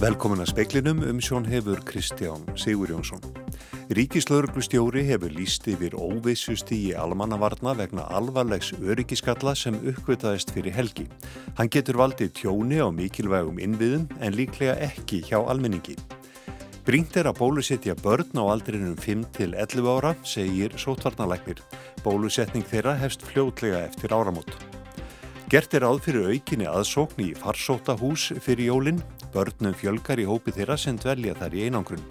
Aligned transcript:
Velkomin 0.00 0.40
að 0.40 0.54
speiklinum 0.54 1.02
um 1.04 1.18
sjón 1.20 1.44
hefur 1.44 1.82
Kristján 1.84 2.46
Sigur 2.56 2.88
Jónsson. 2.88 3.20
Ríkislauruglustjóri 3.92 5.02
hefur 5.04 5.34
líst 5.36 5.66
yfir 5.68 5.92
óvissust 5.92 6.72
í 6.72 6.94
almannavarna 6.96 7.74
vegna 7.76 8.06
alvarlegs 8.08 8.70
öryggiskalla 8.80 9.52
sem 9.52 9.76
uppvitaðist 9.76 10.54
fyrir 10.56 10.72
helgi. 10.72 11.04
Hann 11.60 11.68
getur 11.68 12.00
valdið 12.00 12.32
tjóni 12.40 12.80
á 12.80 12.88
mikilvægum 12.88 13.60
innviðum 13.60 14.08
en 14.24 14.40
líklega 14.40 14.78
ekki 14.88 15.20
hjá 15.28 15.36
almenningi. 15.42 15.98
Brínt 16.88 17.20
er 17.20 17.28
að 17.28 17.42
bólusetja 17.44 17.92
börn 18.00 18.40
á 18.40 18.44
aldrinum 18.56 18.96
5 18.96 19.28
til 19.36 19.52
11 19.52 19.84
ára, 19.98 20.16
segir 20.24 20.80
sótvarnalæknir. 20.80 21.60
Bólusetning 22.00 22.64
þeirra 22.64 22.96
hefst 22.96 23.28
fljótlega 23.28 23.84
eftir 23.92 24.16
áramót. 24.16 24.56
Gert 25.52 25.74
er 25.76 25.84
áð 25.84 26.06
fyrir 26.08 26.32
aukinni 26.32 26.72
aðsókn 26.72 27.26
í 27.26 27.32
farsótahús 27.36 28.30
fyrir 28.40 28.70
jólinn 28.70 29.04
Börnum 29.34 29.74
fjölgar 29.76 30.20
í 30.20 30.26
hópi 30.28 30.54
þeirra 30.56 30.76
sem 30.80 30.98
dvelja 30.98 31.36
þar 31.38 31.56
í 31.56 31.64
einangrun. 31.68 32.04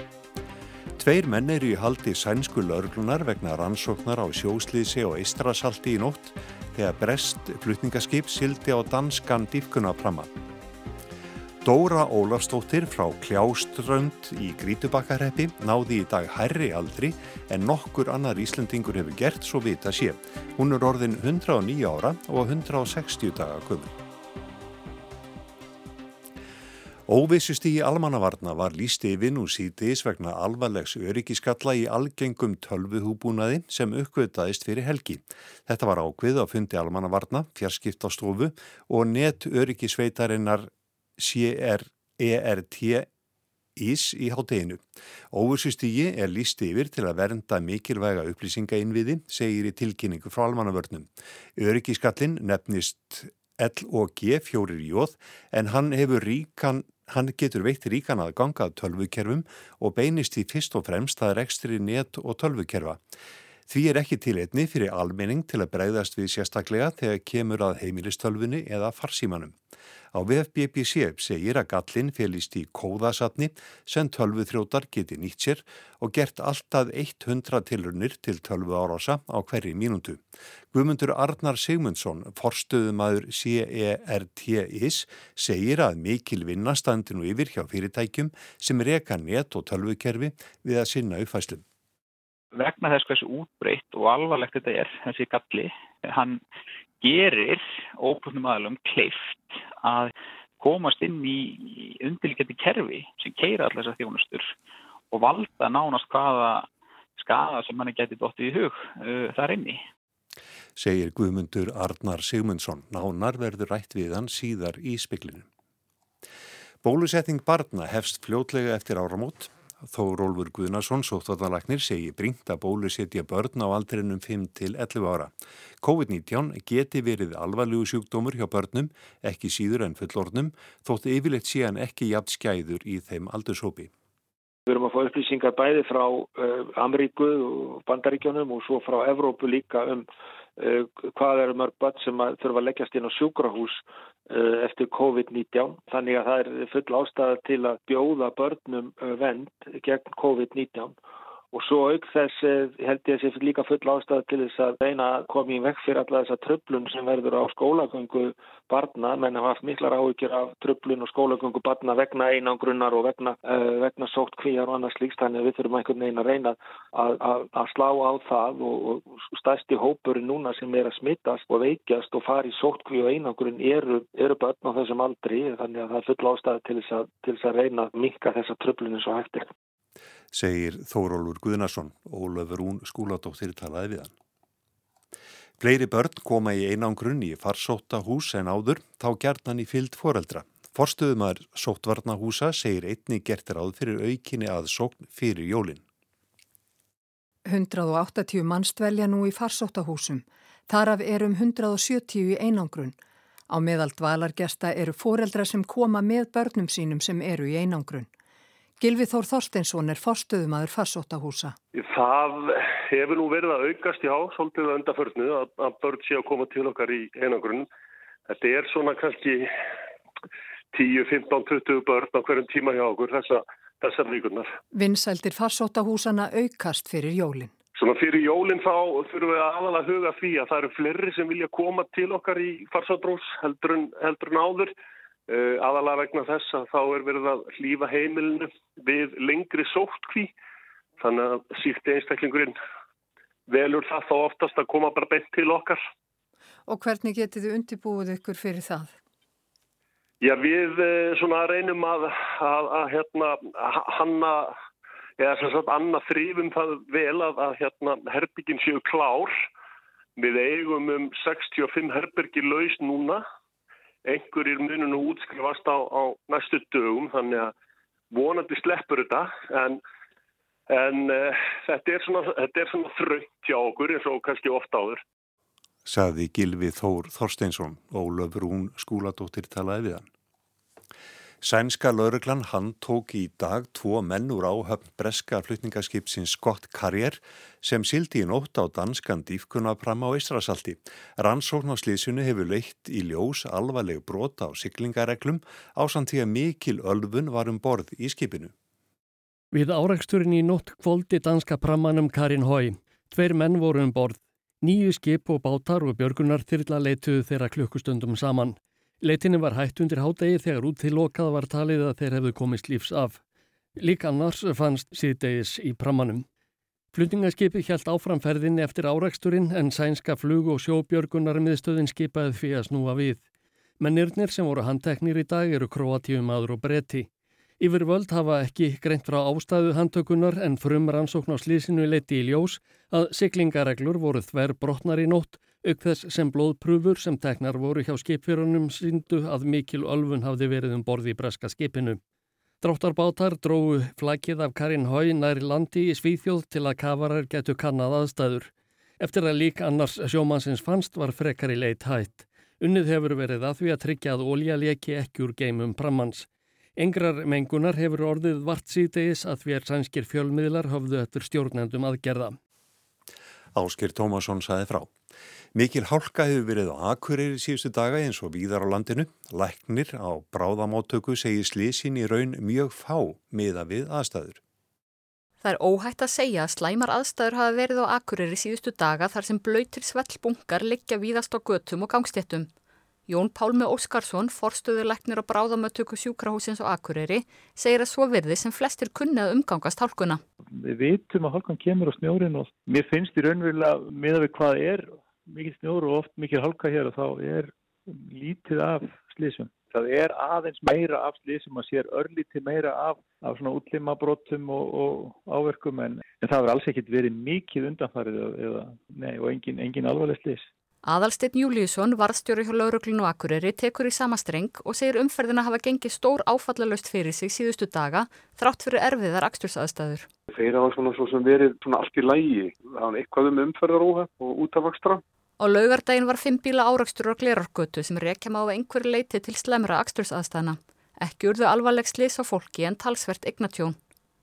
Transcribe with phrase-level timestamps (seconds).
[0.99, 6.33] Tveir menn eru í haldi sænsku laurglunar vegna rannsóknar á sjóslýsi og eistrasalti í nótt
[6.75, 10.27] þegar brest flutningaskip sildi á danskan dýfkunapramma.
[11.63, 17.11] Dóra Ólafstóttir frá Kljáströnd í Grítubakkarheppi náði í dag hærri aldri
[17.51, 20.15] en nokkur annar Íslandingur hefur gert svo vita sé.
[20.57, 24.08] Hún er orðin 109 ára og 160 daga köfum.
[27.09, 33.95] Óvissust í almannavarna var lísti yfir nú síðdeis vegna alvarlegs öryggiskalla í algengum tölvuhúbúnaði sem
[33.97, 35.15] uppgötaðist fyrir helgi.
[35.65, 38.51] Þetta var ákvið á fundi almannavarna, fjarskipt á stofu
[38.93, 40.67] og net öryggisveitarinnar
[41.17, 42.77] CRERT
[43.79, 44.77] ís í hátteginu.
[45.33, 51.07] Óvissustígi er lísti yfir til að vernda mikilvæga upplýsingainviði, segir í tilkynningu frá almannavörnum.
[51.57, 53.25] Öryggiskallin nefnist
[53.59, 55.17] L og G fjórir í jóð
[55.51, 55.91] en hann
[56.23, 59.41] ríkan Hann getur veitt ríkan að ganga tölvukerfum
[59.81, 62.99] og beinist því fyrst og fremst að rekstri net og tölvukerfa.
[63.69, 67.83] Því er ekki til einni fyrir almenning til að breyðast við sérstaklega þegar kemur að
[67.83, 69.51] heimilistölfunni eða farsímanum.
[70.09, 73.51] Á VFBPC segir að gallin félist í kóðasatni
[73.85, 75.61] sem tölvu þrótar geti nýtt sér
[76.01, 80.17] og gert alltaf 100 tilurnir til tölvu árása á hverju mínútu.
[80.73, 85.03] Guðmundur Arnar Sigmundsson, forstöðumæður CERTIS,
[85.37, 90.33] segir að mikil vinnastandinu yfir hjá fyrirtækjum sem reka net og tölvukerfi
[90.65, 91.61] við að sinna uppfæslum.
[92.57, 95.67] Vegna þess hversu útbreytt og alvarlegt þetta er, þessi galli,
[96.15, 96.39] hann
[97.05, 97.61] gerir
[97.95, 100.09] óbrotnum aðlum kleift að
[100.59, 104.49] komast inn í undirlikjandi kerfi sem keira allar þessar þjónustur
[105.13, 106.51] og valda nánast hvaða
[107.21, 109.77] skada sem manni geti dóttið í hug uh, þar inni.
[110.79, 112.85] Segir Guðmundur Arnar Sigmundsson.
[112.93, 115.43] Nánar verður rætt við hann síðar í spiklinu.
[116.85, 119.49] Bólusetting barna hefst fljótlega eftir áramót
[119.87, 125.27] Þó Rólfur Guðnarsson, sóttvarnalagnir, segi bringt að bólusetja börn á aldrinum 5 til 11 ára.
[125.79, 128.89] COVID-19 geti verið alvarlegu sjúkdómur hjá börnum,
[129.23, 130.51] ekki síður en fullornum,
[130.83, 133.87] þótt yfirleitt sé hann ekki jafn skæður í þeim aldurshópi.
[134.67, 139.47] Við erum að fá upplýsingar bæði frá uh, Ameríku og Bandaríkjónum og svo frá Evrópu
[139.47, 140.03] líka um
[140.59, 143.75] hvað eru mörg börn sem þurfa að leggjast inn á sjúkrahús
[144.29, 149.47] Eh, eftir COVID-19 þannig að það er full ástæða til að bjóða börnum eh, vend
[149.87, 150.91] gegn COVID-19
[151.49, 154.75] Og svo auk þess eh, held ég að sé líka full ástæð til þess að
[154.83, 158.25] reyna að koma í vekk fyrir alla þessa tröflun sem verður á skólagöngu
[158.69, 163.33] barna, menn hafa haft miklar áhyggjur af tröflun og skólagöngu barna vegna einangrunnar og vegna,
[163.41, 166.53] uh, vegna sótt kvíjar og annars líkst, þannig að við þurfum einhvern veginn að reyna
[167.05, 171.49] að, að, að slá á það og, og stærsti hópurinn núna sem er að smittast
[171.49, 175.81] og veikjast og fari sótt kví og einangrunn eru, eru börn á þessum aldri, þannig
[175.81, 178.59] að það er full ástæð til þess að, til þess að reyna að minka þessa
[178.61, 179.49] tröflun eins og hægt er
[180.31, 184.15] segir Þórólfur Guðnarsson, Ólafur Ún skúladóttir talaði við hann.
[185.59, 190.45] Fleiri börn koma í einangrunn í farsóta hús en áður, þá gerðnan í fyllt foreldra.
[190.71, 195.81] Forstuðumar sóttvarnahúsa segir einni gertir áð fyrir aukinni að sókn fyrir jólinn.
[197.49, 200.21] 180 manns dvelja nú í farsóttahúsum.
[200.69, 202.93] Þaraf er um 170 í einangrunn.
[203.49, 208.07] Á meðal dvalargesta eru foreldra sem koma með börnum sínum sem eru í einangrunn.
[208.79, 211.49] Gilvi Þór Þorsteinsson er forstöðumadur farsóttahúsa.
[211.75, 212.51] Það
[212.87, 216.63] hefur nú verið að aukast já, svolítið undarförnu að, að börn sé að koma til
[216.69, 217.65] okkar í einangrunn.
[218.29, 219.33] Þetta er svona kannski
[220.79, 223.41] 10, 15, 20 börn á hverjum tíma hjá okkur þessa,
[223.83, 224.53] þessar vikurnar.
[224.71, 227.51] Vinsældir farsóttahúsana aukast fyrir jólinn.
[227.81, 228.75] Svona fyrir jólinn þá
[229.11, 232.39] þurfum við aðalega að huga því að það eru fleiri sem vilja koma til okkar
[232.39, 234.73] í farsóttrús heldur en, heldur en áður.
[235.29, 238.47] Uh, aðalega vegna þess að þá er verið að hlýfa heimilinu
[238.87, 240.23] við lengri sóttkví
[241.03, 242.55] þannig að síkti einstaklingurinn
[243.53, 245.83] velur það þá oftast að koma bara beint til okkar.
[246.65, 248.89] Og hvernig getið þið undibúið ykkur fyrir það?
[250.25, 252.09] Já, við uh, svona reynum að,
[252.49, 253.31] að, að hérna,
[253.99, 254.33] hanna,
[255.21, 259.29] eða sem sagt annað þrýfum það vel að, að hérna, herbyggin séu klár.
[260.19, 263.21] Við eigum um 65 herbyggi laus núna
[264.07, 267.55] einhverjir munum útskrifast á, á næstu dögum þannig að
[268.15, 269.23] vonandi sleppur þetta
[269.63, 269.79] en,
[270.73, 272.35] en uh, þetta er svona,
[272.71, 275.03] svona þröngt hjá okkur eins og kannski ofta áður.
[275.89, 280.09] Saði Gilvi Þór Þorsteinsson og Löfrún skúladóttir talaði við hann.
[281.41, 287.15] Sænska lauruglan hann tók í dag tvo menn úr áhöfn breska flutningaskipsins Scott Carrier
[287.63, 290.75] sem sildi í nótt á danskan dýfkunapram á Ísrasalti.
[291.15, 295.39] Rannsókn á slísunu hefur leitt í ljós alvarleg brota á siglingareglum
[295.79, 298.51] á samtíða mikil ölfun var um borð í skipinu.
[299.55, 302.75] Við áreiksturinn í nótt kvóldi danska prammanum Karin Hói.
[303.15, 304.19] Tveir menn voru um borð.
[304.59, 308.57] Nýju skip og bátar og björgunar þyrla leituðu þeirra klukkustundum saman.
[309.01, 312.67] Leitinni var hætt undir hádegi þegar út til lokað var talið að þeir hefðu komist
[312.67, 313.21] lífs af.
[313.79, 316.25] Lík annars fannst síðdegis í prammanum.
[316.91, 322.97] Flutningaskipi hjælt áframferðinni eftir áræksturinn en sænska flug og sjóbjörgunar miðstöðin skipaði því að snúa
[322.99, 323.15] við.
[323.79, 327.05] Mennirnir sem voru handteknir í dag eru Kroatíum aður og bretti.
[327.63, 332.27] Yfir völd hafa ekki greint frá ástæðu handtökunar en frum rannsókn á slísinu leiti í
[332.27, 332.59] ljós
[332.91, 337.95] að siglingareglur voru þver brotnar í nótt auk þess sem blóðprúfur sem teknar voru hjá
[337.99, 341.97] skipfjörunum síndu að mikil ölfun hafði verið um borði í breska skipinu.
[342.63, 347.95] Dráttarbátar dróðu flækið af Karin Hói næri landi í Svíþjóð til að kafarar getu kannad
[348.01, 348.49] aðstæður.
[348.99, 352.25] Eftir að lík annars sjómansins fannst var frekar í leit hætt.
[352.59, 356.25] Unnið hefur verið að því að tryggja að ólja leki ekki úr geimum prammans.
[356.75, 362.33] Engrar mengunar hefur orðið vart síðdegis að því er sænskir fjölmiðlar höfðu eftir stjórnendum aðgerða.
[363.57, 364.81] Áskir Tómasson saði frá.
[365.57, 369.07] Mikil hálka hefur verið á Akureyri síðustu daga eins og víðar á landinu.
[369.33, 374.37] Læknir á bráðamáttöku segir slísin í raun mjög fá miða við aðstæður.
[375.39, 379.25] Það er óhætt að segja að slæmar aðstæður hafa verið á Akureyri síðustu daga þar
[379.25, 382.49] sem blöytir svellbungar liggja víðast á götum og gangstéttum.
[383.09, 387.23] Jón Pálmi Óskarsson, forstöðurleiknir og bráðamöttöku sjúkrahúsins og Akureyri,
[387.57, 390.19] segir að svo virði sem flestir kunni að umgangast hálkuna.
[390.53, 394.35] Við veitum að hálkan kemur á snjórin og mér finnst í raunverulega með að við
[394.37, 394.83] hvað er
[395.25, 397.49] mikið snjór og oft mikið halka hér og þá er
[398.13, 398.85] lítið af
[399.15, 399.49] slísum.
[399.73, 404.71] Það er aðeins meira af slísum að sér örlítið meira af, af svona útlimabrótum og,
[404.83, 408.63] og áverkum en, en það verður alls ekkit verið mikið undanfarið eða,
[409.01, 410.45] nei, og engin, engin alvarleg slís.
[410.79, 415.57] Aðalsteinn Júliusson, varstjóri hjá lauruglun og Akureyri, tekur í sama streng og segir umferðina hafa
[415.59, 418.05] gengið stór áfallalöst fyrir sig síðustu daga
[418.39, 420.05] þrátt fyrir erfiðar axtursaðstæður.
[420.37, 424.05] Þeir hafa svona svo sem verið svona allt í lægi, það var eitthvað um umferðaróha
[424.23, 424.97] og útavakstra.
[425.39, 429.35] Á laugardaginn var fimm bíla árakstur á Glerargötu sem rekja má á einhverju leiti til
[429.35, 430.55] slemra akstursaðstæðna.
[431.03, 433.75] Ekki urðu alvarleg slis á fólki en talsvert eignatjón.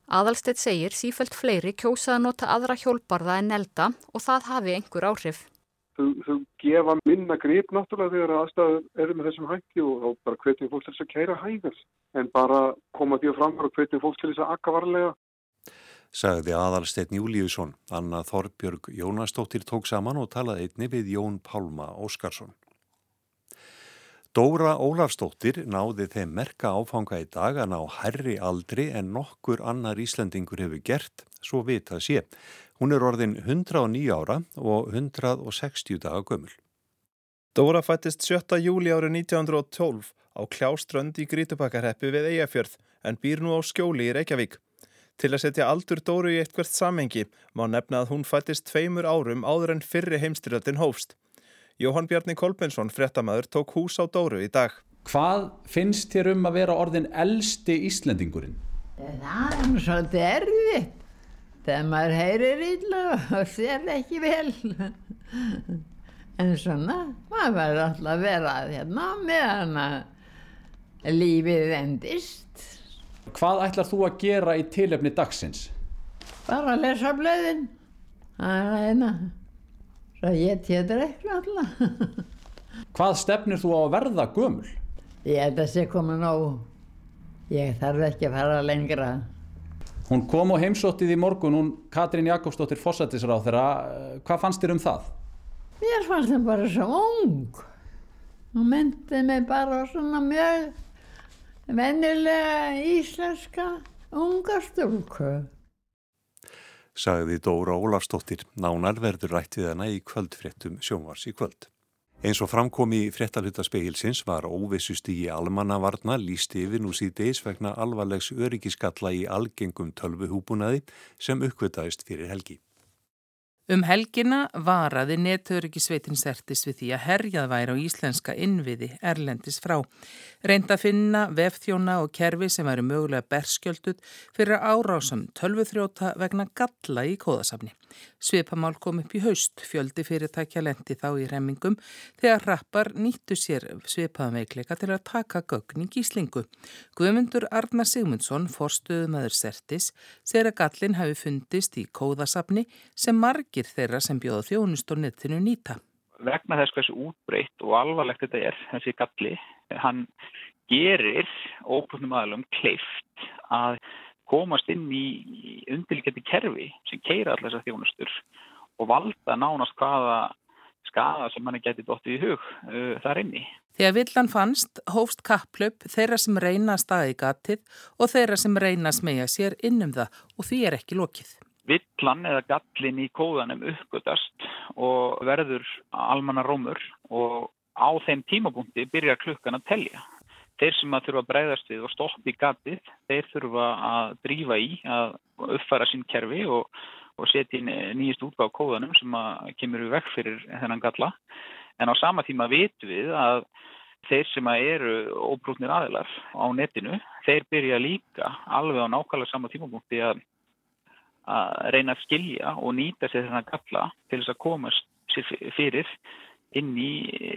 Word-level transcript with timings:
Aðalstett 0.08 0.60
segir 0.60 0.96
sífælt 0.96 1.36
fleiri 1.36 1.74
kjósa 1.76 2.14
að 2.16 2.24
nota 2.28 2.48
aðra 2.52 2.76
hjólbarða 2.80 3.38
en 3.42 3.52
nelda 3.52 3.90
og 4.14 4.24
það 4.24 4.50
hafi 4.52 4.76
einhver 4.76 5.08
áhrif. 5.08 5.44
Þau, 5.96 6.08
þau 6.26 6.38
gefa 6.60 6.94
minna 7.08 7.36
grip 7.40 7.70
náttúrulega 7.72 8.12
þegar 8.12 8.32
aðstæður 8.38 9.04
eru 9.04 9.14
með 9.16 9.28
þessum 9.30 9.46
hætti 9.48 9.84
og 9.84 10.02
þá 10.02 10.08
bara 10.28 10.40
hvetjum 10.44 10.72
fólk 10.72 10.84
til 10.84 10.92
þess 10.92 11.04
að 11.06 11.12
kæra 11.14 11.36
hægast 11.40 11.86
en 12.20 12.28
bara 12.34 12.58
koma 12.98 13.20
því 13.22 13.30
að 13.32 13.38
framfara 13.38 13.70
og 13.70 13.78
hvetjum 13.78 14.02
fólk 14.02 14.18
til 14.20 14.32
þess 14.32 14.44
að 14.44 14.52
akka 14.56 14.74
varlega 14.76 15.14
sagði 16.16 16.54
aðalsteinn 16.56 17.16
Júliusson. 17.18 17.74
Anna 17.92 18.22
Þorbjörg 18.24 18.88
Jónastóttir 18.96 19.66
tók 19.68 19.88
saman 19.88 20.20
og 20.20 20.30
talaði 20.32 20.68
einni 20.68 20.88
við 20.92 21.10
Jón 21.16 21.40
Pálma 21.44 21.90
Óskarsson. 21.92 22.54
Dóra 24.36 24.74
Ólafstóttir 24.76 25.62
náði 25.64 26.10
þeim 26.12 26.34
merka 26.36 26.74
áfanga 26.76 27.22
í 27.22 27.24
dag 27.32 27.56
að 27.56 27.70
ná 27.72 27.78
herri 28.02 28.34
aldri 28.36 28.84
en 28.92 29.08
nokkur 29.14 29.62
annar 29.64 29.96
Íslandingur 29.96 30.60
hefur 30.60 30.82
gert, 30.84 31.24
svo 31.40 31.62
vita 31.64 31.96
sé. 32.04 32.26
Hún 32.76 32.92
er 32.92 33.00
orðin 33.00 33.38
109 33.40 34.12
ára 34.12 34.42
og 34.60 34.92
160 34.92 36.02
daga 36.04 36.20
gömul. 36.20 36.52
Dóra 37.56 37.80
fættist 37.80 38.28
7. 38.28 38.60
júli 38.60 38.92
árið 38.92 39.16
1912 39.24 40.12
á 40.36 40.42
Kljáströnd 40.52 41.16
í 41.16 41.24
Grítupakkarheppi 41.32 42.12
við 42.12 42.28
Eyjafjörð 42.34 42.76
en 43.08 43.16
býr 43.16 43.40
nú 43.40 43.56
á 43.56 43.64
skjóli 43.64 44.10
í 44.10 44.16
Reykjavík. 44.20 44.60
Til 45.16 45.32
að 45.32 45.46
setja 45.46 45.72
aldur 45.72 46.04
Dóru 46.04 46.36
í 46.36 46.42
eitthvert 46.42 46.68
samengi 46.68 47.24
má 47.56 47.64
nefna 47.72 48.04
að 48.04 48.12
hún 48.12 48.28
fættist 48.28 48.68
tveimur 48.68 49.08
árum 49.08 49.48
áður 49.48 49.78
en 49.78 49.86
fyrri 49.94 50.20
heimstyrjöldin 50.20 50.76
hófst. 50.76 51.16
Jóhann 51.76 52.06
Bjarni 52.08 52.32
Kolbensson, 52.32 52.88
frettamæður, 52.88 53.46
tók 53.52 53.74
hús 53.76 53.98
á 54.00 54.08
Dóru 54.08 54.38
í 54.40 54.46
dag. 54.48 54.72
Hvað 55.04 55.50
finnst 55.68 56.08
þér 56.14 56.30
um 56.32 56.48
að 56.48 56.56
vera 56.56 56.76
orðin 56.80 57.08
elsti 57.12 57.76
Íslendingurinn? 57.84 58.54
Það 58.96 59.58
er 59.58 59.74
svolítið 59.84 60.24
erfitt. 60.30 61.04
Þegar 61.66 61.84
maður 61.90 62.16
heyrir 62.16 62.64
illa 62.70 63.02
og 63.42 63.52
sér 63.52 63.84
ekki 63.92 64.22
vel. 64.24 64.54
En 66.40 66.56
svona, 66.56 66.98
maður 67.28 67.54
verður 67.60 67.84
alltaf 67.84 68.10
að 68.14 68.24
vera 68.24 68.56
hérna 68.72 69.12
meðan 69.28 69.78
að 69.84 71.14
lífið 71.20 71.78
endist. 71.82 72.68
Hvað 73.36 73.66
ætlar 73.68 73.92
þú 73.92 74.04
að 74.08 74.20
gera 74.24 74.56
í 74.56 74.68
tilöfni 74.72 75.12
dagsins? 75.12 75.66
Bara 76.48 76.72
að 76.72 76.86
lesa 76.88 77.12
blöðin. 77.20 77.66
Það 78.40 78.62
er 78.64 78.94
eina. 78.94 79.16
Svo 80.16 80.32
ég 80.32 80.62
tétur 80.64 81.02
ekki 81.04 81.28
alltaf. 81.28 81.82
Hvað 82.96 83.16
stefnir 83.20 83.60
þú 83.60 83.72
á 83.76 83.78
að 83.82 83.94
verða 83.94 84.26
gömul? 84.36 84.68
Ég 85.26 85.42
held 85.42 85.60
að 85.60 85.72
sé 85.72 85.84
komin 85.90 86.24
á. 86.24 86.34
Ég 87.52 87.76
þarf 87.80 88.06
ekki 88.08 88.28
að 88.28 88.36
fara 88.38 88.62
lengra. 88.64 89.08
Hún 90.06 90.22
kom 90.30 90.54
á 90.54 90.56
heimsóttið 90.62 91.12
í 91.16 91.18
morgun, 91.18 91.56
hún 91.58 91.70
Katrín 91.92 92.28
Jakobsdóttir 92.30 92.78
Fossættisráð 92.78 93.46
þeirra. 93.48 93.66
Hvað 94.26 94.42
fannst 94.44 94.62
þér 94.62 94.74
um 94.76 94.82
það? 94.82 95.08
Mér 95.82 96.06
fannst 96.08 96.32
það 96.32 96.46
bara 96.46 96.68
svo 96.70 97.00
ung. 97.00 97.60
Hún 98.56 98.70
myndi 98.72 99.22
mig 99.26 99.44
bara 99.48 99.82
svona 99.90 100.22
mjög 100.24 100.70
vennilega 101.66 102.78
íslenska 102.96 103.66
unga 104.14 104.60
stúlku. 104.64 105.32
Sagði 106.96 107.36
Dóra 107.44 107.74
Ólafstóttir, 107.76 108.46
nánar 108.56 108.96
verður 109.04 109.36
rætt 109.36 109.58
við 109.58 109.66
hana 109.68 109.90
í 109.92 109.98
kvöldfréttum 110.00 110.78
sjónvars 110.80 111.26
í 111.28 111.34
kvöld. 111.36 111.68
Eins 112.24 112.40
og 112.40 112.48
framkomi 112.48 113.02
í 113.04 113.10
fréttalutaspegilsins 113.12 114.22
var 114.24 114.48
óvissust 114.48 115.10
í 115.12 115.26
almannavarna 115.28 116.16
líst 116.16 116.56
yfir 116.56 116.80
nú 116.80 116.94
síðdeis 116.96 117.42
vegna 117.44 117.74
alvarlegs 117.76 118.30
öryggiskalla 118.32 119.12
í 119.12 119.26
algengum 119.28 119.92
tölvuhúbunaði 120.00 120.80
sem 121.20 121.44
uppvitaðist 121.44 122.06
fyrir 122.08 122.32
helgi. 122.32 122.56
Um 123.66 123.82
helgina 123.82 124.44
varaði 124.54 125.16
netöryggissveitin 125.18 126.16
sertis 126.16 126.60
við 126.68 126.76
því 126.80 126.90
að 126.94 127.00
herjað 127.02 127.48
væri 127.50 127.72
á 127.74 127.76
íslenska 127.82 128.34
innviði 128.38 128.92
erlendis 129.02 129.58
frá. 129.58 129.80
Reynda 130.46 130.76
að 130.76 130.82
finna 130.84 131.22
vefþjóna 131.34 131.96
og 132.04 132.12
kerfi 132.14 132.48
sem 132.52 132.66
væri 132.68 132.84
mögulega 132.86 133.24
berskjöldut 133.32 134.02
fyrir 134.36 134.60
árásam 134.60 135.24
tölvuþróta 135.38 136.12
vegna 136.20 136.46
galla 136.54 137.06
í 137.08 137.16
kóðasafni. 137.18 137.72
Svipamál 138.20 138.76
kom 138.82 139.00
upp 139.00 139.14
í 139.16 139.22
haust, 139.24 139.62
fjöldi 139.64 140.04
fyrirtækja 140.06 140.62
lendi 140.62 140.94
þá 140.98 141.08
í 141.22 141.26
remmingum 141.30 141.78
þegar 142.20 142.46
rappar 142.50 142.92
nýttu 142.94 143.38
sér 143.38 143.64
svipaðanveikleika 143.88 144.76
til 144.76 144.90
að 144.92 145.04
taka 145.08 145.42
gögn 145.48 145.86
í 145.86 145.88
gíslingu. 145.96 146.44
Guðmundur 146.98 147.48
Arnar 147.50 147.88
Sigmundsson, 147.88 148.50
forstuðumæður 148.52 149.34
sertis, 149.34 149.92
segir 150.22 150.52
að 150.52 150.58
gallin 150.60 151.00
hafi 151.00 151.16
fundist 151.18 151.78
í 151.80 151.86
kóðasafni 151.90 152.66
sem 152.94 153.16
marg 153.16 153.46
margir 153.46 153.68
þeirra 153.68 154.00
sem 154.00 154.18
bjóða 154.18 154.44
þjónust 154.48 154.90
og 154.90 154.98
netinu 154.98 155.38
nýta. 155.40 155.78
Vegna 156.18 156.56
þess 156.60 156.72
hversu 156.74 156.94
útbreytt 156.96 157.62
og 157.62 157.74
alvarlegt 157.76 158.22
þetta 158.24 158.38
er, 158.48 158.56
þessi 158.72 158.94
galli, 158.96 159.34
hann 159.74 160.06
gerir 160.70 161.28
óbrúnum 161.62 162.14
aðlum 162.16 162.44
kleift 162.58 163.28
að 163.54 163.78
komast 164.26 164.68
inn 164.72 164.88
í 164.90 165.62
undirlikjandi 165.70 166.24
kerfi 166.26 166.70
sem 166.90 167.02
keira 167.06 167.36
allar 167.36 167.52
þessar 167.52 167.66
þjónustur 167.68 168.16
og 168.82 168.90
valda 168.90 169.38
nánast 169.38 169.76
hvaða 169.78 170.18
skada 170.86 171.30
sem 171.32 171.44
manni 171.46 171.62
geti 171.62 171.84
dóttið 171.86 172.16
í 172.16 172.20
hug 172.24 172.42
uh, 172.42 172.98
þar 173.04 173.22
inni. 173.22 173.42
Þegar 173.76 173.96
villan 173.98 174.30
fannst, 174.32 174.80
hófst 174.88 175.22
kapplöp 175.26 175.84
þeirra 175.92 176.18
sem 176.20 176.38
reyna 176.40 176.76
að 176.76 176.84
staði 176.84 177.16
gatið 177.20 177.82
og 178.00 178.12
þeirra 178.12 178.38
sem 178.40 178.56
reyna 178.62 178.94
smegja 178.94 179.26
sér 179.30 179.58
innum 179.66 179.92
það 179.96 180.22
og 180.36 180.48
því 180.48 180.62
er 180.66 180.78
ekki 180.78 180.98
lokið 180.98 181.34
villan 181.66 182.22
eða 182.30 182.44
gallin 182.46 183.00
í 183.02 183.08
kóðanum 183.16 183.64
uppgötast 183.72 184.46
og 184.78 185.18
verður 185.26 185.66
almanna 185.90 186.44
rómur 186.46 186.78
og 187.10 187.50
á 187.76 187.88
þeim 188.06 188.22
tímabúndi 188.30 188.86
byrjar 188.92 189.20
klukkan 189.22 189.58
að 189.58 189.66
telja. 189.70 190.02
Þeir 190.56 190.76
sem 190.78 190.94
að 190.96 191.06
þurfa 191.06 191.22
að 191.22 191.30
breyðast 191.30 191.70
við 191.72 191.82
og 191.84 191.92
stoppa 191.92 192.30
í 192.30 192.36
gatið, 192.40 192.92
þeir 193.10 193.26
þurfa 193.32 193.66
að 193.88 194.14
drífa 194.24 194.56
í 194.56 194.70
að 194.88 195.16
uppfæra 195.58 195.88
sín 195.90 196.06
kerfi 196.08 196.46
og, 196.48 196.70
og 197.20 197.28
setja 197.28 197.60
inn 197.60 197.68
nýjist 198.00 198.24
útgáð 198.24 198.54
kóðanum 198.56 198.94
sem 198.96 199.18
að 199.20 199.52
kemur 199.60 199.84
við 199.84 199.96
vekk 199.98 200.08
fyrir 200.14 200.38
þennan 200.48 200.84
galla. 200.84 201.10
En 201.76 201.92
á 201.92 201.94
sama 202.00 202.24
tíma 202.24 202.48
vitum 202.48 202.88
við 202.88 203.12
að 203.12 203.42
þeir 204.08 204.30
sem 204.30 204.48
að 204.48 204.70
eru 204.70 204.94
óbrútnir 205.34 205.72
aðilar 205.72 206.08
á 206.32 206.46
netinu, 206.56 206.96
þeir 207.26 207.44
byrja 207.52 207.82
líka 207.82 208.32
alveg 208.46 208.80
á 208.80 208.88
nákvæmlega 208.88 209.32
sama 209.32 209.52
tímabúndi 209.52 210.00
að 210.00 210.24
að 211.26 211.72
reyna 211.74 211.96
að 211.96 212.02
skilja 212.04 212.54
og 212.54 212.76
nýta 212.78 213.10
sér 213.10 213.26
þennan 213.26 213.48
galla 213.50 213.88
til 214.10 214.20
þess 214.20 214.32
að 214.32 214.42
komast 214.44 214.86
fyrir 215.56 215.88
inn 216.56 216.76
í 216.78 216.92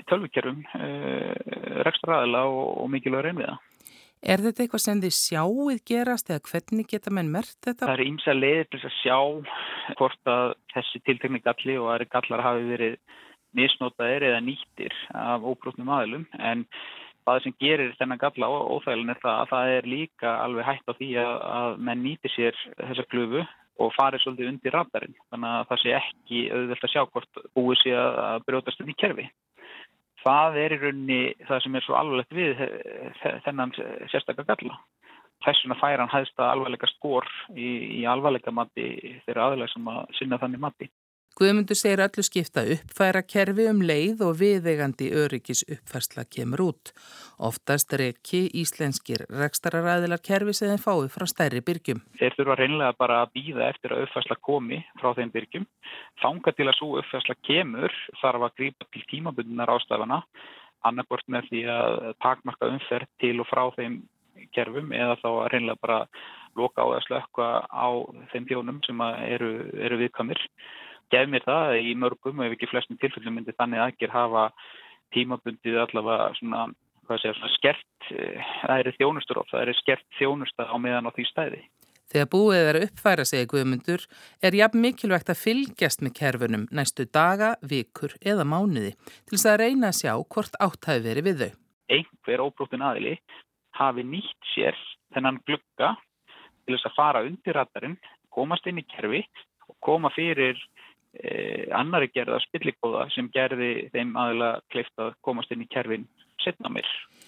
tölvikerfum 0.10 0.62
uh, 0.62 0.84
eh, 0.84 1.82
rekstraðila 1.88 2.46
og, 2.52 2.70
og 2.84 2.94
mikilvægur 2.94 3.30
reynviða. 3.30 3.58
Er 4.20 4.42
þetta 4.44 4.66
eitthvað 4.66 4.84
sem 4.84 5.00
þið 5.00 5.14
sjáuð 5.16 5.78
gerast 5.88 6.30
eða 6.30 6.44
hvernig 6.50 6.90
geta 6.92 7.12
menn 7.16 7.32
mert 7.32 7.56
þetta? 7.64 7.86
Það 7.86 7.94
er 7.94 8.06
ímsa 8.06 8.36
leiðir 8.36 8.68
til 8.68 8.82
að 8.82 8.96
sjá 8.98 9.18
hvort 10.00 10.32
að 10.34 10.56
þessi 10.74 11.02
tiltekni 11.08 11.40
galli 11.46 11.78
og 11.80 11.92
aðri 11.94 12.10
gallar 12.12 12.44
hafi 12.44 12.66
verið 12.68 12.98
misnótaðir 13.56 14.28
eða 14.28 14.42
nýttir 14.46 14.96
af 15.16 15.46
óbrútnum 15.48 15.90
aðlum 15.96 16.26
en 16.38 16.66
það 17.26 17.46
sem 17.46 17.56
gerir 17.62 17.96
þennan 18.00 18.22
galla 18.22 18.50
er 18.50 19.22
það 19.22 19.34
að 19.38 19.50
það 19.54 19.72
er 19.78 19.90
líka 19.94 20.36
alveg 20.44 20.68
hægt 20.68 20.92
á 20.92 20.94
því 21.00 21.10
að, 21.24 21.80
menn 21.88 22.04
nýti 22.04 22.32
sér 22.36 22.60
þessa 22.76 23.08
klufu 23.10 23.46
og 23.80 23.94
farið 23.96 24.24
svolítið 24.24 24.52
undir 24.52 24.76
radarinn. 24.76 25.18
Þannig 25.32 25.56
að 25.56 25.68
það 25.70 25.82
sé 25.84 25.94
ekki 26.00 26.42
auðvelt 26.54 26.86
að 26.86 26.94
sjá 26.94 27.02
hvort 27.06 27.42
búið 27.58 27.82
sé 27.84 27.96
að 27.96 28.46
brjótast 28.48 28.84
inn 28.84 28.94
í 28.94 28.98
kerfi. 29.00 29.28
Það 30.20 30.58
er 30.60 30.76
í 30.76 30.80
raunni 30.82 31.20
það 31.48 31.62
sem 31.64 31.78
er 31.80 31.86
svo 31.86 31.96
alvarlegt 31.96 32.36
við 32.36 32.64
þennan 33.46 33.76
sérstaklega 34.12 34.56
galla. 34.56 34.80
Þessuna 35.46 35.78
fær 35.80 36.02
hann 36.02 36.12
hæðst 36.12 36.42
að 36.42 36.50
alvarleika 36.54 36.90
skor 36.92 37.28
í, 37.56 37.70
í 38.02 38.06
alvarleika 38.12 38.52
mati 38.52 38.90
þeirra 39.24 39.48
aðlega 39.48 39.72
sem 39.72 39.88
að 39.88 40.02
sinna 40.20 40.40
þannig 40.42 40.64
mati. 40.66 40.90
Guðmundur 41.40 41.78
segir 41.80 42.02
öllu 42.04 42.24
skipta 42.28 42.66
uppfæra 42.68 43.22
kerfi 43.24 43.70
um 43.72 43.78
leið 43.80 44.26
og 44.28 44.34
viðegandi 44.42 45.06
öryggis 45.16 45.62
uppfærsla 45.72 46.26
kemur 46.28 46.64
út. 46.66 46.90
Oftast 47.40 47.94
er 47.96 48.02
ekki 48.10 48.42
íslenskir 48.60 49.24
rekstararæðilar 49.32 50.20
kerfi 50.20 50.58
sem 50.58 50.74
þeim 50.74 50.82
fáið 50.84 51.08
frá 51.14 51.26
stærri 51.32 51.62
byrgjum. 51.64 52.02
Þeir 52.20 52.36
þurfa 52.36 52.58
reynilega 52.60 52.98
bara 53.00 53.22
að 53.24 53.32
býða 53.38 53.70
eftir 53.70 53.96
að 53.96 54.04
uppfærsla 54.10 54.36
komi 54.50 54.82
frá 55.00 55.14
þeim 55.22 55.32
byrgjum. 55.38 55.68
Þánga 56.20 56.54
til 56.58 56.68
að 56.68 56.78
svo 56.82 56.90
uppfærsla 57.00 57.38
kemur 57.48 57.96
þarf 58.20 58.46
að 58.50 58.60
grípa 58.60 58.90
til 58.90 59.06
tímabundunar 59.14 59.74
ástafana 59.78 60.20
annarkort 60.92 61.32
með 61.32 61.48
því 61.54 61.64
að 61.72 61.98
takmarka 62.20 62.68
umferð 62.74 63.08
til 63.24 63.38
og 63.40 63.48
frá 63.48 63.64
þeim 63.80 64.02
kerfum 64.52 64.92
eða 64.92 65.16
þá 65.24 65.30
að 65.32 65.50
reynilega 65.56 65.84
bara 65.88 66.04
loka 66.60 66.84
á 66.84 66.88
að 67.00 67.02
slökka 67.08 67.50
á 67.64 67.88
þeim 68.36 68.52
bjónum 68.52 68.84
sem 68.84 69.08
eru, 69.24 69.54
eru 69.80 70.04
viðkamir 70.04 70.44
gef 71.14 71.32
mér 71.32 71.46
það 71.46 71.80
í 71.82 71.96
mörgum 71.98 72.40
og 72.40 72.48
ef 72.48 72.56
ekki 72.58 72.70
flestum 72.72 73.00
tilfellum 73.02 73.40
myndi 73.40 73.56
þannig 73.58 73.84
aðger 73.86 74.14
hafa 74.14 74.46
tímabundið 75.16 75.80
allavega 75.84 76.30
svona, 76.38 76.68
segja, 77.10 77.34
svona 77.34 77.52
skert, 77.56 78.10
eh, 78.14 78.50
það 78.64 78.84
eru 78.84 78.96
þjónustur 79.00 79.42
of, 79.42 79.52
það 79.52 79.66
eru 79.66 79.78
skert 79.80 80.08
þjónusta 80.20 80.70
á 80.70 80.76
meðan 80.82 81.10
á 81.10 81.16
því 81.16 81.28
stæði. 81.30 81.62
Þegar 82.10 82.30
búið 82.34 82.64
er 82.66 82.78
að 82.78 82.84
uppfæra 82.88 83.24
sig 83.30 83.48
guðmundur 83.52 84.06
er 84.42 84.56
jafn 84.58 84.82
mikilvægt 84.82 85.30
að 85.30 85.42
fylgjast 85.44 86.02
með 86.02 86.16
kerfunum 86.18 86.64
næstu 86.74 87.06
daga, 87.06 87.52
vikur 87.62 88.16
eða 88.26 88.48
mánuði 88.50 88.96
til 89.30 89.36
þess 89.36 89.50
að 89.52 89.60
reyna 89.62 89.92
að 89.92 90.00
sjá 90.00 90.14
hvort 90.18 90.58
átt 90.58 90.90
hafi 90.90 91.04
verið 91.06 91.28
við 91.28 91.44
þau. 91.44 91.52
Einhver 91.94 92.44
óbróttin 92.48 92.86
aðili 92.86 93.14
hafi 93.78 94.06
nýtt 94.06 94.50
sér 94.56 94.78
þennan 95.14 95.38
glugga 95.46 95.94
til 96.66 96.74
þess 96.74 96.90
að 96.90 96.98
fara 96.98 97.24
undir 97.28 97.58
radarinn, 97.58 98.00
komast 98.34 98.66
inn 98.70 98.82
í 98.82 98.88
kerfi 98.90 99.22
og 99.70 99.78
koma 99.86 100.10
fyrir 100.16 100.58
annari 101.76 102.12
gerða 102.14 102.38
spillikóða 102.44 103.08
sem 103.16 103.30
gerði 103.34 103.90
þeim 103.94 104.16
aðila 104.20 104.52
kleift 104.70 105.02
að 105.02 105.16
komast 105.26 105.52
inn 105.52 105.66
í 105.66 105.70
kerfin 105.72 106.06
setna 106.44 106.70
mér 106.72 106.88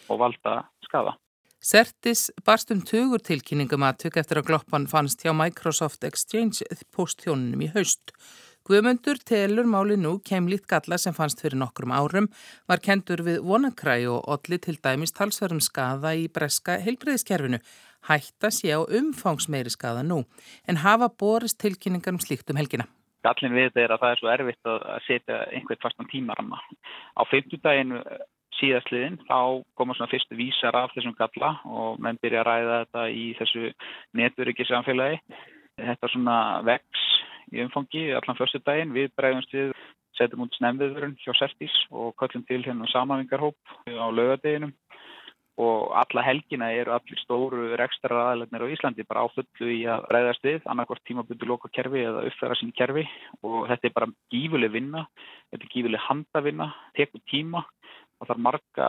og 0.09 0.21
valda 0.21 0.61
skafa. 0.85 1.17
Sertis 1.61 2.31
barstum 2.45 2.79
tugur 2.81 3.21
tilkynningum 3.21 3.83
að 3.85 3.99
tök 4.05 4.15
eftir 4.17 4.39
að 4.41 4.47
gloppan 4.47 4.87
fannst 4.89 5.21
hjá 5.21 5.29
Microsoft 5.37 6.05
Exchange 6.07 6.65
postþjónunum 6.95 7.61
í 7.61 7.69
haust. 7.75 8.13
Guðmundur 8.65 9.17
telur 9.25 9.65
máli 9.69 9.95
nú 9.97 10.15
keimlít 10.25 10.67
galla 10.69 10.97
sem 11.01 11.13
fannst 11.17 11.41
fyrir 11.41 11.57
nokkrum 11.61 11.93
árum 11.93 12.27
var 12.69 12.81
kentur 12.81 13.21
við 13.25 13.41
vonakræ 13.45 13.97
og 14.09 14.29
olli 14.35 14.57
til 14.61 14.77
dæmis 14.81 15.13
talsverðum 15.17 15.61
skaða 15.65 16.13
í 16.17 16.27
breska 16.33 16.79
heilbreyðiskerfinu. 16.81 17.61
Hætta 18.09 18.49
sé 18.53 18.73
á 18.73 18.81
umfangsmeiri 18.81 19.73
skaða 19.73 20.01
nú 20.05 20.23
en 20.65 20.81
hafa 20.81 21.09
borist 21.09 21.61
tilkynningar 21.61 22.13
um 22.13 22.21
slíkt 22.21 22.49
um 22.49 22.61
helgina. 22.61 22.89
Gallin 23.25 23.55
við 23.55 23.69
þetta 23.69 23.81
er 23.83 23.93
að 23.93 24.03
það 24.03 24.13
er 24.13 24.19
svo 24.19 24.29
erfitt 24.33 24.69
að 24.71 24.85
setja 25.07 25.39
einhvern 25.53 25.81
fastan 25.83 26.09
tímaramma. 26.11 26.59
Á 27.17 27.21
feimtudaginu 27.29 28.01
eh, 28.01 28.23
síðastliðin 28.59 29.19
þá 29.27 29.63
koma 29.77 29.95
svona 29.97 30.11
fyrstu 30.11 30.37
vísar 30.39 30.77
af 30.77 30.93
þessum 30.95 31.15
galla 31.17 31.55
og 31.65 32.01
menn 32.03 32.19
byrja 32.21 32.43
að 32.43 32.49
ræða 32.49 32.77
þetta 32.83 33.05
í 33.13 33.25
þessu 33.39 33.71
netveriki 34.17 34.67
samfélagi. 34.69 35.21
Þetta 35.81 36.07
er 36.07 36.13
svona 36.13 36.37
vex 36.67 37.07
í 37.51 37.63
umfangi 37.65 38.05
allan 38.17 38.39
fyrstu 38.39 38.61
daginn. 38.65 38.93
Við 38.95 39.11
bregðumst 39.17 39.55
við, 39.55 39.73
setjum 40.17 40.45
út 40.45 40.57
snemviðurinn 40.57 41.17
hjá 41.23 41.31
Sertís 41.39 41.75
og 41.89 42.15
kallum 42.19 42.43
til 42.49 42.61
hérna 42.65 42.89
samanvingarhóp 42.91 43.55
á 43.87 44.07
lögadeginum 44.11 44.73
og 45.61 45.91
alla 45.99 46.23
helgina 46.25 46.71
eru 46.73 46.93
allir 46.95 47.19
stóru 47.21 47.71
rekstra 47.79 48.17
aðalarnir 48.21 48.63
á 48.65 48.73
Íslandi 48.73 49.05
bara 49.07 49.25
áfullu 49.27 49.67
í 49.69 49.81
að 49.89 50.07
ræðast 50.15 50.45
við 50.47 50.67
annarkort 50.71 51.03
tímabundu 51.05 51.49
loka 51.49 51.69
kerfi 51.75 52.01
eða 52.07 52.23
uppfæra 52.29 52.57
sín 52.57 52.73
kerfi. 52.77 53.03
Og 53.45 53.67
þetta 53.69 53.89
er 53.89 53.95
bara 53.97 54.11
gífuleg 54.33 54.73
vinna, 54.73 55.05
þetta 55.51 55.67
er 55.67 55.73
gífuleg 55.75 56.05
handavinna, 56.07 56.71
tekur 56.97 57.21
tíma 57.29 57.65
og 58.21 58.27
það 58.29 58.35
er 58.35 58.45
marga 58.47 58.87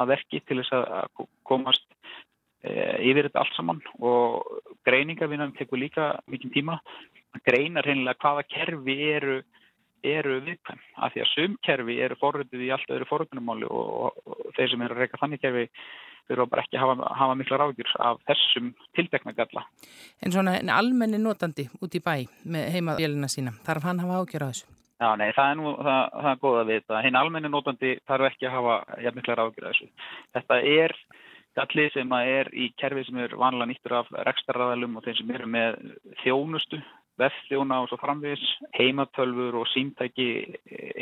að 0.00 0.10
verki 0.14 0.42
til 0.46 0.58
þess 0.60 0.74
að 0.78 1.28
komast 1.46 1.86
e, 2.62 2.72
yfir 3.10 3.28
þetta 3.28 3.44
allt 3.44 3.58
saman. 3.58 3.84
Og 3.98 4.58
greiningarvinnan 4.88 5.54
tekur 5.58 5.82
líka 5.82 6.10
mikið 6.30 6.56
tíma. 6.58 6.80
Að 7.36 7.46
greina 7.46 7.84
reynilega 7.84 8.18
hvaða 8.24 8.46
kerfi 8.48 8.98
eru 9.12 9.40
eru 10.06 10.36
viðkvæm. 10.46 10.82
Af 11.02 11.14
því 11.14 11.22
að 11.22 11.32
sumkerfi 11.32 11.96
eru 12.04 12.18
forröndið 12.20 12.66
í 12.66 12.68
allt 12.74 12.92
öðru 12.94 13.08
forröndunumáli 13.10 13.66
og, 13.66 13.88
og, 14.06 14.20
og 14.30 14.52
þeir 14.56 14.70
sem 14.70 14.84
eru 14.86 14.94
að 14.94 15.02
reyka 15.02 15.18
þannig 15.22 15.42
kerfi 15.42 15.64
þurfa 16.28 16.48
bara 16.52 16.64
ekki 16.64 16.78
að 16.78 16.84
hafa, 16.84 17.12
hafa 17.20 17.36
mikla 17.40 17.60
ráðgjur 17.62 17.92
af 18.06 18.18
þessum 18.28 18.72
tildekna 18.96 19.34
galla. 19.36 19.64
En 20.22 20.34
svona 20.34 20.58
en 20.60 20.72
almenni 20.72 21.20
notandi 21.22 21.68
út 21.80 21.94
í 21.94 22.02
bæ 22.04 22.26
með 22.44 22.68
heimaðélina 22.76 23.30
sína, 23.32 23.54
þarf 23.66 23.88
hann 23.88 24.02
að 24.02 24.08
hafa 24.10 24.20
ágjör 24.24 24.46
á 24.46 24.50
þessu? 24.50 24.74
Já, 24.98 25.08
nei, 25.14 25.28
það 25.30 25.48
er 25.52 25.58
nú, 25.60 25.72
það, 25.86 26.00
það 26.18 26.28
er 26.32 26.38
góða 26.42 26.62
við 26.66 26.80
þetta. 26.80 27.00
Hinn 27.06 27.18
almenni 27.20 27.50
notandi 27.52 27.94
þarf 28.10 28.30
ekki 28.32 28.48
að 28.48 28.54
hafa 28.56 28.78
ja, 29.04 29.12
mikla 29.14 29.36
ráðgjur 29.38 29.66
á 29.66 29.70
þessu. 29.70 29.90
Þetta 30.34 30.60
er 30.72 30.94
gallið 31.58 31.92
sem 31.94 32.14
er 32.18 32.50
í 32.54 32.70
kerfi 32.78 33.04
sem 33.06 33.20
er 33.22 33.34
vanlega 33.38 33.70
nýttur 33.70 33.94
af 34.00 34.10
rekstarraðalum 34.26 34.98
og 34.98 35.06
þeir 35.06 35.20
sem 35.20 35.30
eru 35.34 35.50
með 35.54 35.78
þjónustu 36.24 36.80
vefþjóna 37.18 37.80
og 37.82 37.90
svo 37.90 37.98
framvis, 38.00 38.42
heimatölfur 38.78 39.58
og 39.58 39.66
símtæki 39.72 40.28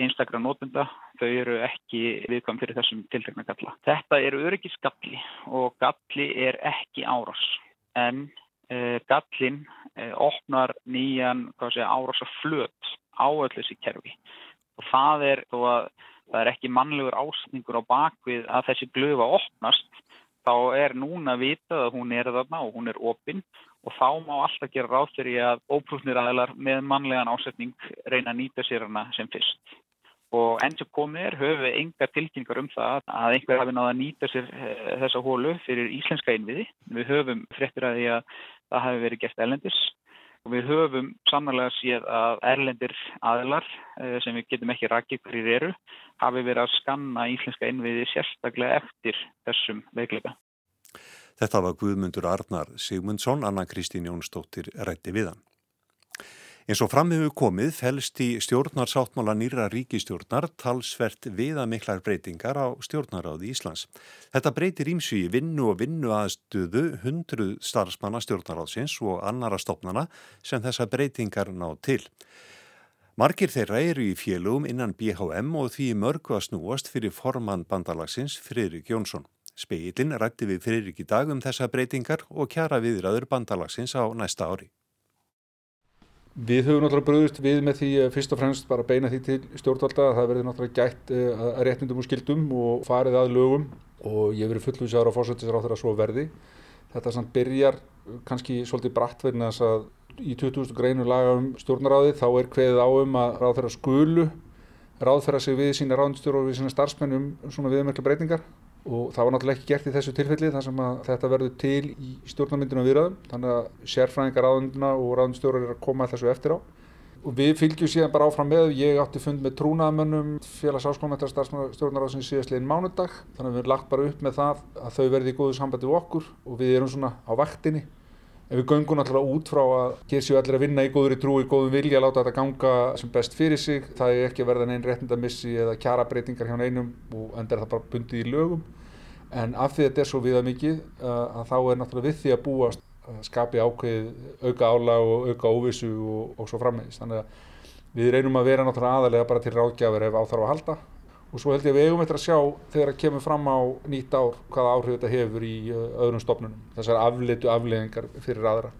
einstakra 0.01 0.41
nótunda, 0.41 0.87
þau 1.21 1.29
eru 1.29 1.59
ekki 1.67 2.03
viðkvæm 2.31 2.61
fyrir 2.63 2.79
þessum 2.79 3.05
tiltekna 3.13 3.47
galla. 3.49 3.77
Þetta 3.87 4.21
eru 4.29 4.43
öryggisgalli 4.49 5.21
og 5.47 5.77
galli 5.83 6.29
er 6.49 6.59
ekki 6.73 7.07
árás 7.07 7.45
en 7.97 8.27
eh, 8.71 8.99
gallin 9.09 9.63
eh, 9.97 10.13
opnar 10.13 10.75
nýjan 10.85 11.49
árásaflöt 11.61 12.93
á 13.17 13.29
öll 13.33 13.53
þessi 13.55 13.79
kerfi 13.81 14.13
og 14.77 14.85
það 14.91 15.25
er 15.31 15.45
að 15.57 15.89
það 16.27 16.41
er 16.41 16.51
ekki 16.51 16.73
mannlegur 16.75 17.17
ásningur 17.17 17.79
á 17.81 17.83
bakvið 17.87 18.49
að 18.51 18.69
þessi 18.71 18.89
glöfa 18.95 19.29
opnast 19.39 20.03
þá 20.47 20.55
er 20.79 20.95
núna 20.99 21.37
vitað 21.39 21.87
að 21.87 21.97
hún 21.99 22.13
er 22.15 22.31
þarna 22.35 22.63
og 22.67 22.75
hún 22.75 22.91
er 22.91 22.99
opinn 22.99 23.43
og 23.87 23.95
þá 23.95 24.09
má 24.27 24.35
alltaf 24.45 24.73
gera 24.75 24.91
ráð 24.91 25.13
fyrir 25.15 25.43
að 25.47 25.63
óprúfnir 25.71 26.19
aðlar 26.19 26.55
með 26.59 26.83
mannlegan 26.91 27.31
ásetning 27.31 27.75
reyna 28.11 28.33
að 28.33 28.41
nýta 28.43 28.67
sér 28.67 28.87
hana 28.87 29.07
sem 29.15 29.31
fyrst. 29.31 29.77
Og 30.35 30.63
enn 30.65 30.75
sem 30.75 30.89
komið 30.97 31.29
er 31.29 31.37
höfum 31.39 31.63
við 31.63 31.77
enga 31.81 32.09
tilkynningar 32.11 32.59
um 32.59 32.71
það 32.73 33.05
að 33.07 33.37
einhver 33.37 33.61
hafi 33.63 33.75
náða 33.77 33.93
að 33.93 34.01
nýta 34.01 34.31
sér 34.33 34.49
eh, 34.51 34.97
þessa 35.05 35.23
hólu 35.23 35.53
fyrir 35.67 35.93
íslenska 36.01 36.35
innviði. 36.35 36.67
Við 36.99 37.13
höfum 37.13 37.45
fréttir 37.55 37.87
að 37.87 38.01
því 38.01 38.09
að 38.17 38.33
það 38.67 38.85
hafi 38.87 39.05
verið 39.05 39.23
gert 39.23 39.45
elendis 39.47 39.79
og 40.47 40.53
við 40.55 40.69
höfum 40.71 41.09
samanlega 41.31 41.75
séð 41.75 42.05
að 42.19 42.41
erlendir 42.53 42.95
aðlar 43.27 43.67
eh, 44.01 44.19
sem 44.23 44.37
við 44.39 44.49
getum 44.55 44.73
ekki 44.75 44.91
rakið 44.93 45.23
hverjir 45.27 45.53
eru 45.59 45.71
hafi 46.23 46.43
verið 46.47 46.63
að 46.65 46.75
skanna 46.81 47.27
íslenska 47.35 47.71
innviði 47.71 48.07
sérstaklega 48.13 48.81
eftir 48.83 49.19
þessum 49.47 49.83
veikleika. 49.97 50.37
Þetta 51.37 51.61
var 51.67 51.75
Guðmundur 51.77 52.31
Arnar 52.31 52.71
Sigmundsson, 52.81 53.45
Anna 53.45 53.67
Kristín 53.69 54.07
Jónsdóttir 54.09 54.71
rætti 54.87 55.13
við 55.13 55.35
En 56.67 56.75
svo 56.75 56.89
framhefur 56.91 57.31
komið 57.39 57.69
fælst 57.79 58.19
í 58.25 58.41
stjórnarsáttmála 58.43 59.37
nýra 59.39 59.69
ríkistjórnar 59.71 60.49
talsvert 60.59 61.29
viða 61.39 61.63
miklar 61.71 62.01
breytingar 62.03 62.59
á 62.59 62.75
stjórnaráði 62.83 63.53
Íslands. 63.53 63.85
Þetta 64.35 64.51
breytir 64.57 64.89
ímsu 64.91 65.15
í 65.21 65.29
vinnu 65.31 65.69
og 65.71 65.77
vinnu 65.79 66.11
aðstöðu 66.11 66.83
hundruð 67.05 67.53
starfsmanna 67.63 68.19
stjórnaráðsins 68.25 68.97
og 68.99 69.21
annara 69.23 69.61
stopnana 69.63 70.09
sem 70.43 70.65
þessa 70.65 70.89
breytingar 70.91 71.53
ná 71.55 71.69
til. 71.87 72.01
Margir 73.15 73.55
þeirra 73.55 73.79
eru 73.93 74.03
í 74.03 74.17
félugum 74.19 74.67
innan 74.67 74.97
BHM 74.99 75.55
og 75.61 75.71
því 75.77 75.87
mörgu 76.03 76.35
að 76.35 76.49
snúast 76.49 76.91
fyrir 76.91 77.15
formann 77.15 77.63
bandalagsins 77.63 78.41
Friðrik 78.43 78.91
Jónsson. 78.91 79.29
Speilin 79.55 80.19
rætti 80.19 80.51
við 80.51 80.67
Friðrik 80.67 80.99
í 80.99 81.07
dag 81.07 81.31
um 81.31 81.39
þessa 81.47 81.71
breytingar 81.71 82.27
og 82.27 82.51
kjara 82.51 82.83
viðraður 82.83 83.29
bandalagsins 83.31 83.95
á 83.95 84.03
næsta 84.19 84.51
ári. 84.51 84.67
Við 86.37 86.67
höfum 86.69 86.83
náttúrulega 86.85 87.07
bröðust 87.07 87.39
við 87.41 87.63
með 87.65 87.79
því 87.79 87.91
fyrst 88.13 88.33
og 88.35 88.41
fremst 88.43 88.67
bara 88.69 88.85
beina 88.85 89.09
því 89.09 89.21
til 89.25 89.37
stjórnvalda 89.57 90.11
að 90.11 90.19
það 90.19 90.27
verði 90.31 90.43
náttúrulega 90.45 90.75
gætt 90.77 91.13
eh, 91.17 91.45
að 91.47 91.61
réttindum 91.65 92.03
og 92.03 92.05
skildum 92.05 92.43
og 92.53 92.83
farið 92.85 93.17
að 93.23 93.33
lögum 93.33 93.65
og 94.05 94.35
ég 94.37 94.51
verið 94.51 94.67
fullvísaður 94.67 95.09
á 95.09 95.17
fórsættisar 95.17 95.57
á 95.57 95.63
þeirra 95.65 95.79
svo 95.81 95.95
verði. 95.97 96.27
Þetta 96.93 97.15
samt 97.17 97.33
byrjar 97.33 97.79
kannski 98.29 98.59
svolítið 98.69 98.95
bratt 98.99 99.25
verðin 99.25 99.49
að 99.49 99.87
í 100.21 100.37
2000 100.37 100.77
greinu 100.77 101.09
laga 101.09 101.39
um 101.39 101.49
stjórnaráði 101.61 102.13
þá 102.21 102.27
er 102.29 102.53
kveðið 102.53 102.85
á 102.85 102.89
um 102.89 103.19
að 103.21 103.41
ráð 103.41 103.57
þeirra 103.57 103.73
skulu 103.73 104.29
ráð 105.01 105.25
þeirra 105.27 105.41
sig 105.45 105.59
við 105.59 105.73
sína 105.81 105.99
ráðnstjóru 105.99 106.41
og 106.41 106.51
við 106.51 106.61
sína 106.61 106.73
starfsmennum 106.73 107.27
svona 107.49 107.73
viðmörkla 107.73 108.05
breytingar 108.05 108.45
og 108.87 109.11
það 109.15 109.27
var 109.27 109.35
náttúrulega 109.35 109.59
ekki 109.59 109.69
gert 109.73 109.89
í 109.89 109.93
þessu 109.97 110.15
tilfelli 110.15 110.53
þar 110.55 110.65
sem 110.67 110.81
að 110.85 110.99
þetta 111.09 111.31
verður 111.33 111.53
til 111.59 111.91
í 111.91 112.13
stjórnarmyndinu 112.31 112.83
og 112.83 112.87
viðræðum. 112.87 113.19
Þannig 113.33 113.55
að 113.57 113.69
sérfræðingar 113.95 114.47
ráðunduna 114.47 114.91
og 114.95 115.13
ráðundstjórar 115.19 115.67
er 115.67 115.75
að 115.75 115.83
koma 115.87 116.09
þessu 116.13 116.31
eftir 116.31 116.55
á. 116.55 116.59
Og 117.27 117.35
við 117.35 117.53
fylgjum 117.59 117.91
síðan 117.91 118.13
bara 118.15 118.29
áfram 118.31 118.51
með. 118.53 118.71
Ég 118.79 119.01
átti 119.03 119.23
fund 119.23 119.43
með 119.43 119.57
trúnaðamönnum 119.59 120.37
félags 120.47 120.87
áskomentar 120.87 121.33
stjórnarráðsins 121.33 122.31
síðastlegin 122.31 122.69
mánudag. 122.71 123.11
Þannig 123.35 123.51
að 123.51 123.57
við 123.57 123.63
erum 123.65 123.73
lagt 123.75 123.91
bara 123.91 124.07
upp 124.07 124.23
með 124.23 124.39
það 124.39 124.65
að 124.79 124.99
þau 125.01 125.07
verði 125.17 125.35
í 125.35 125.39
góðu 125.41 125.59
sambandi 125.59 125.91
við 125.91 125.99
okkur 125.99 126.31
og 126.47 126.61
við 126.63 126.77
erum 126.79 126.93
svona 126.93 127.17
á 127.27 127.33
vaktinni 127.35 127.83
en 128.47 128.61
við 128.61 128.67
göngum 128.71 129.01
náttúrulega 129.01 129.35
út 129.35 129.51
frá 129.51 129.63
að 129.65 129.95
hér 130.13 130.23
séu 130.23 130.37
allir 130.39 130.57
að 130.59 130.63
vinna 130.63 130.85
í 130.87 130.91
góðri 130.95 131.19
trú, 131.19 131.41
í 131.43 131.49
góðum 131.51 131.73
vilja 131.75 132.01
láta 132.03 132.23
þetta 132.23 132.37
ganga 132.37 132.73
sem 133.01 133.11
best 133.11 133.35
fyrir 133.35 133.59
sig 133.59 133.89
það 133.99 134.15
er 134.15 134.29
ekki 134.29 134.45
að 134.45 134.51
verða 134.53 134.69
neinn 134.71 134.87
réttindamissi 134.87 135.57
eða 135.65 135.75
kjara 135.83 136.07
breytingar 136.07 136.53
hjá 136.53 136.59
neinum 136.61 136.93
og 137.11 137.35
endur 137.41 137.65
það 137.65 137.73
bara 137.75 137.91
bundið 137.95 138.23
í 138.23 138.31
lögum. 138.31 138.63
En 139.35 139.57
af 139.59 139.75
því 139.75 139.83
að 139.83 139.89
þetta 139.89 140.05
er 140.05 140.11
svo 140.13 140.23
viða 140.23 140.45
mikið 140.47 140.77
uh, 141.03 141.41
að 141.43 141.49
þá 141.51 141.57
er 141.59 141.81
náttúrulega 141.81 142.07
við 142.07 142.21
því 142.23 142.35
að 142.37 142.45
búa 142.47 142.71
að 142.71 143.25
skapi 143.27 143.63
ákveð 143.63 144.07
auka 144.47 144.71
álag 144.71 145.11
og 145.11 145.29
auka 145.33 145.51
óvissu 145.51 145.91
og, 145.91 146.37
og 146.39 146.51
svo 146.51 146.63
frammeðist 146.63 147.03
þannig 147.03 147.23
að 147.23 147.99
við 147.99 148.13
reynum 148.15 148.39
að 148.39 148.53
vera 148.53 148.67
náttúrulega 148.67 149.01
aðalega 149.03 149.29
bara 149.31 149.43
til 149.43 149.55
ráðgjafir 149.55 150.07
ef 150.07 150.19
áþarf 150.21 150.47
að 150.47 150.53
halda 150.53 150.77
og 151.33 151.43
svo 151.43 151.53
held 151.53 151.67
ég 151.67 151.75
að 151.75 151.79
við 151.79 151.89
eigum 151.89 152.03
eftir 152.05 152.19
að 152.19 152.25
sjá 152.25 152.37
þegar 152.73 152.91
það 152.93 152.99
kemur 153.03 153.25
fram 153.25 153.49
á 153.51 153.59
nýtt 153.93 154.15
ár 154.15 154.37
hvaða 154.55 154.75
áhrif 154.77 154.95
þetta 154.97 155.13
hefur 155.13 155.47
í 155.47 155.55
uh, 155.73 155.87
öðrum 156.07 156.23
stofnunum 156.23 156.61
þessar 156.77 157.01
afleitu 157.03 157.51
afleiðingar 157.53 158.07
fyrir 158.25 158.47
aðra. 158.47 158.71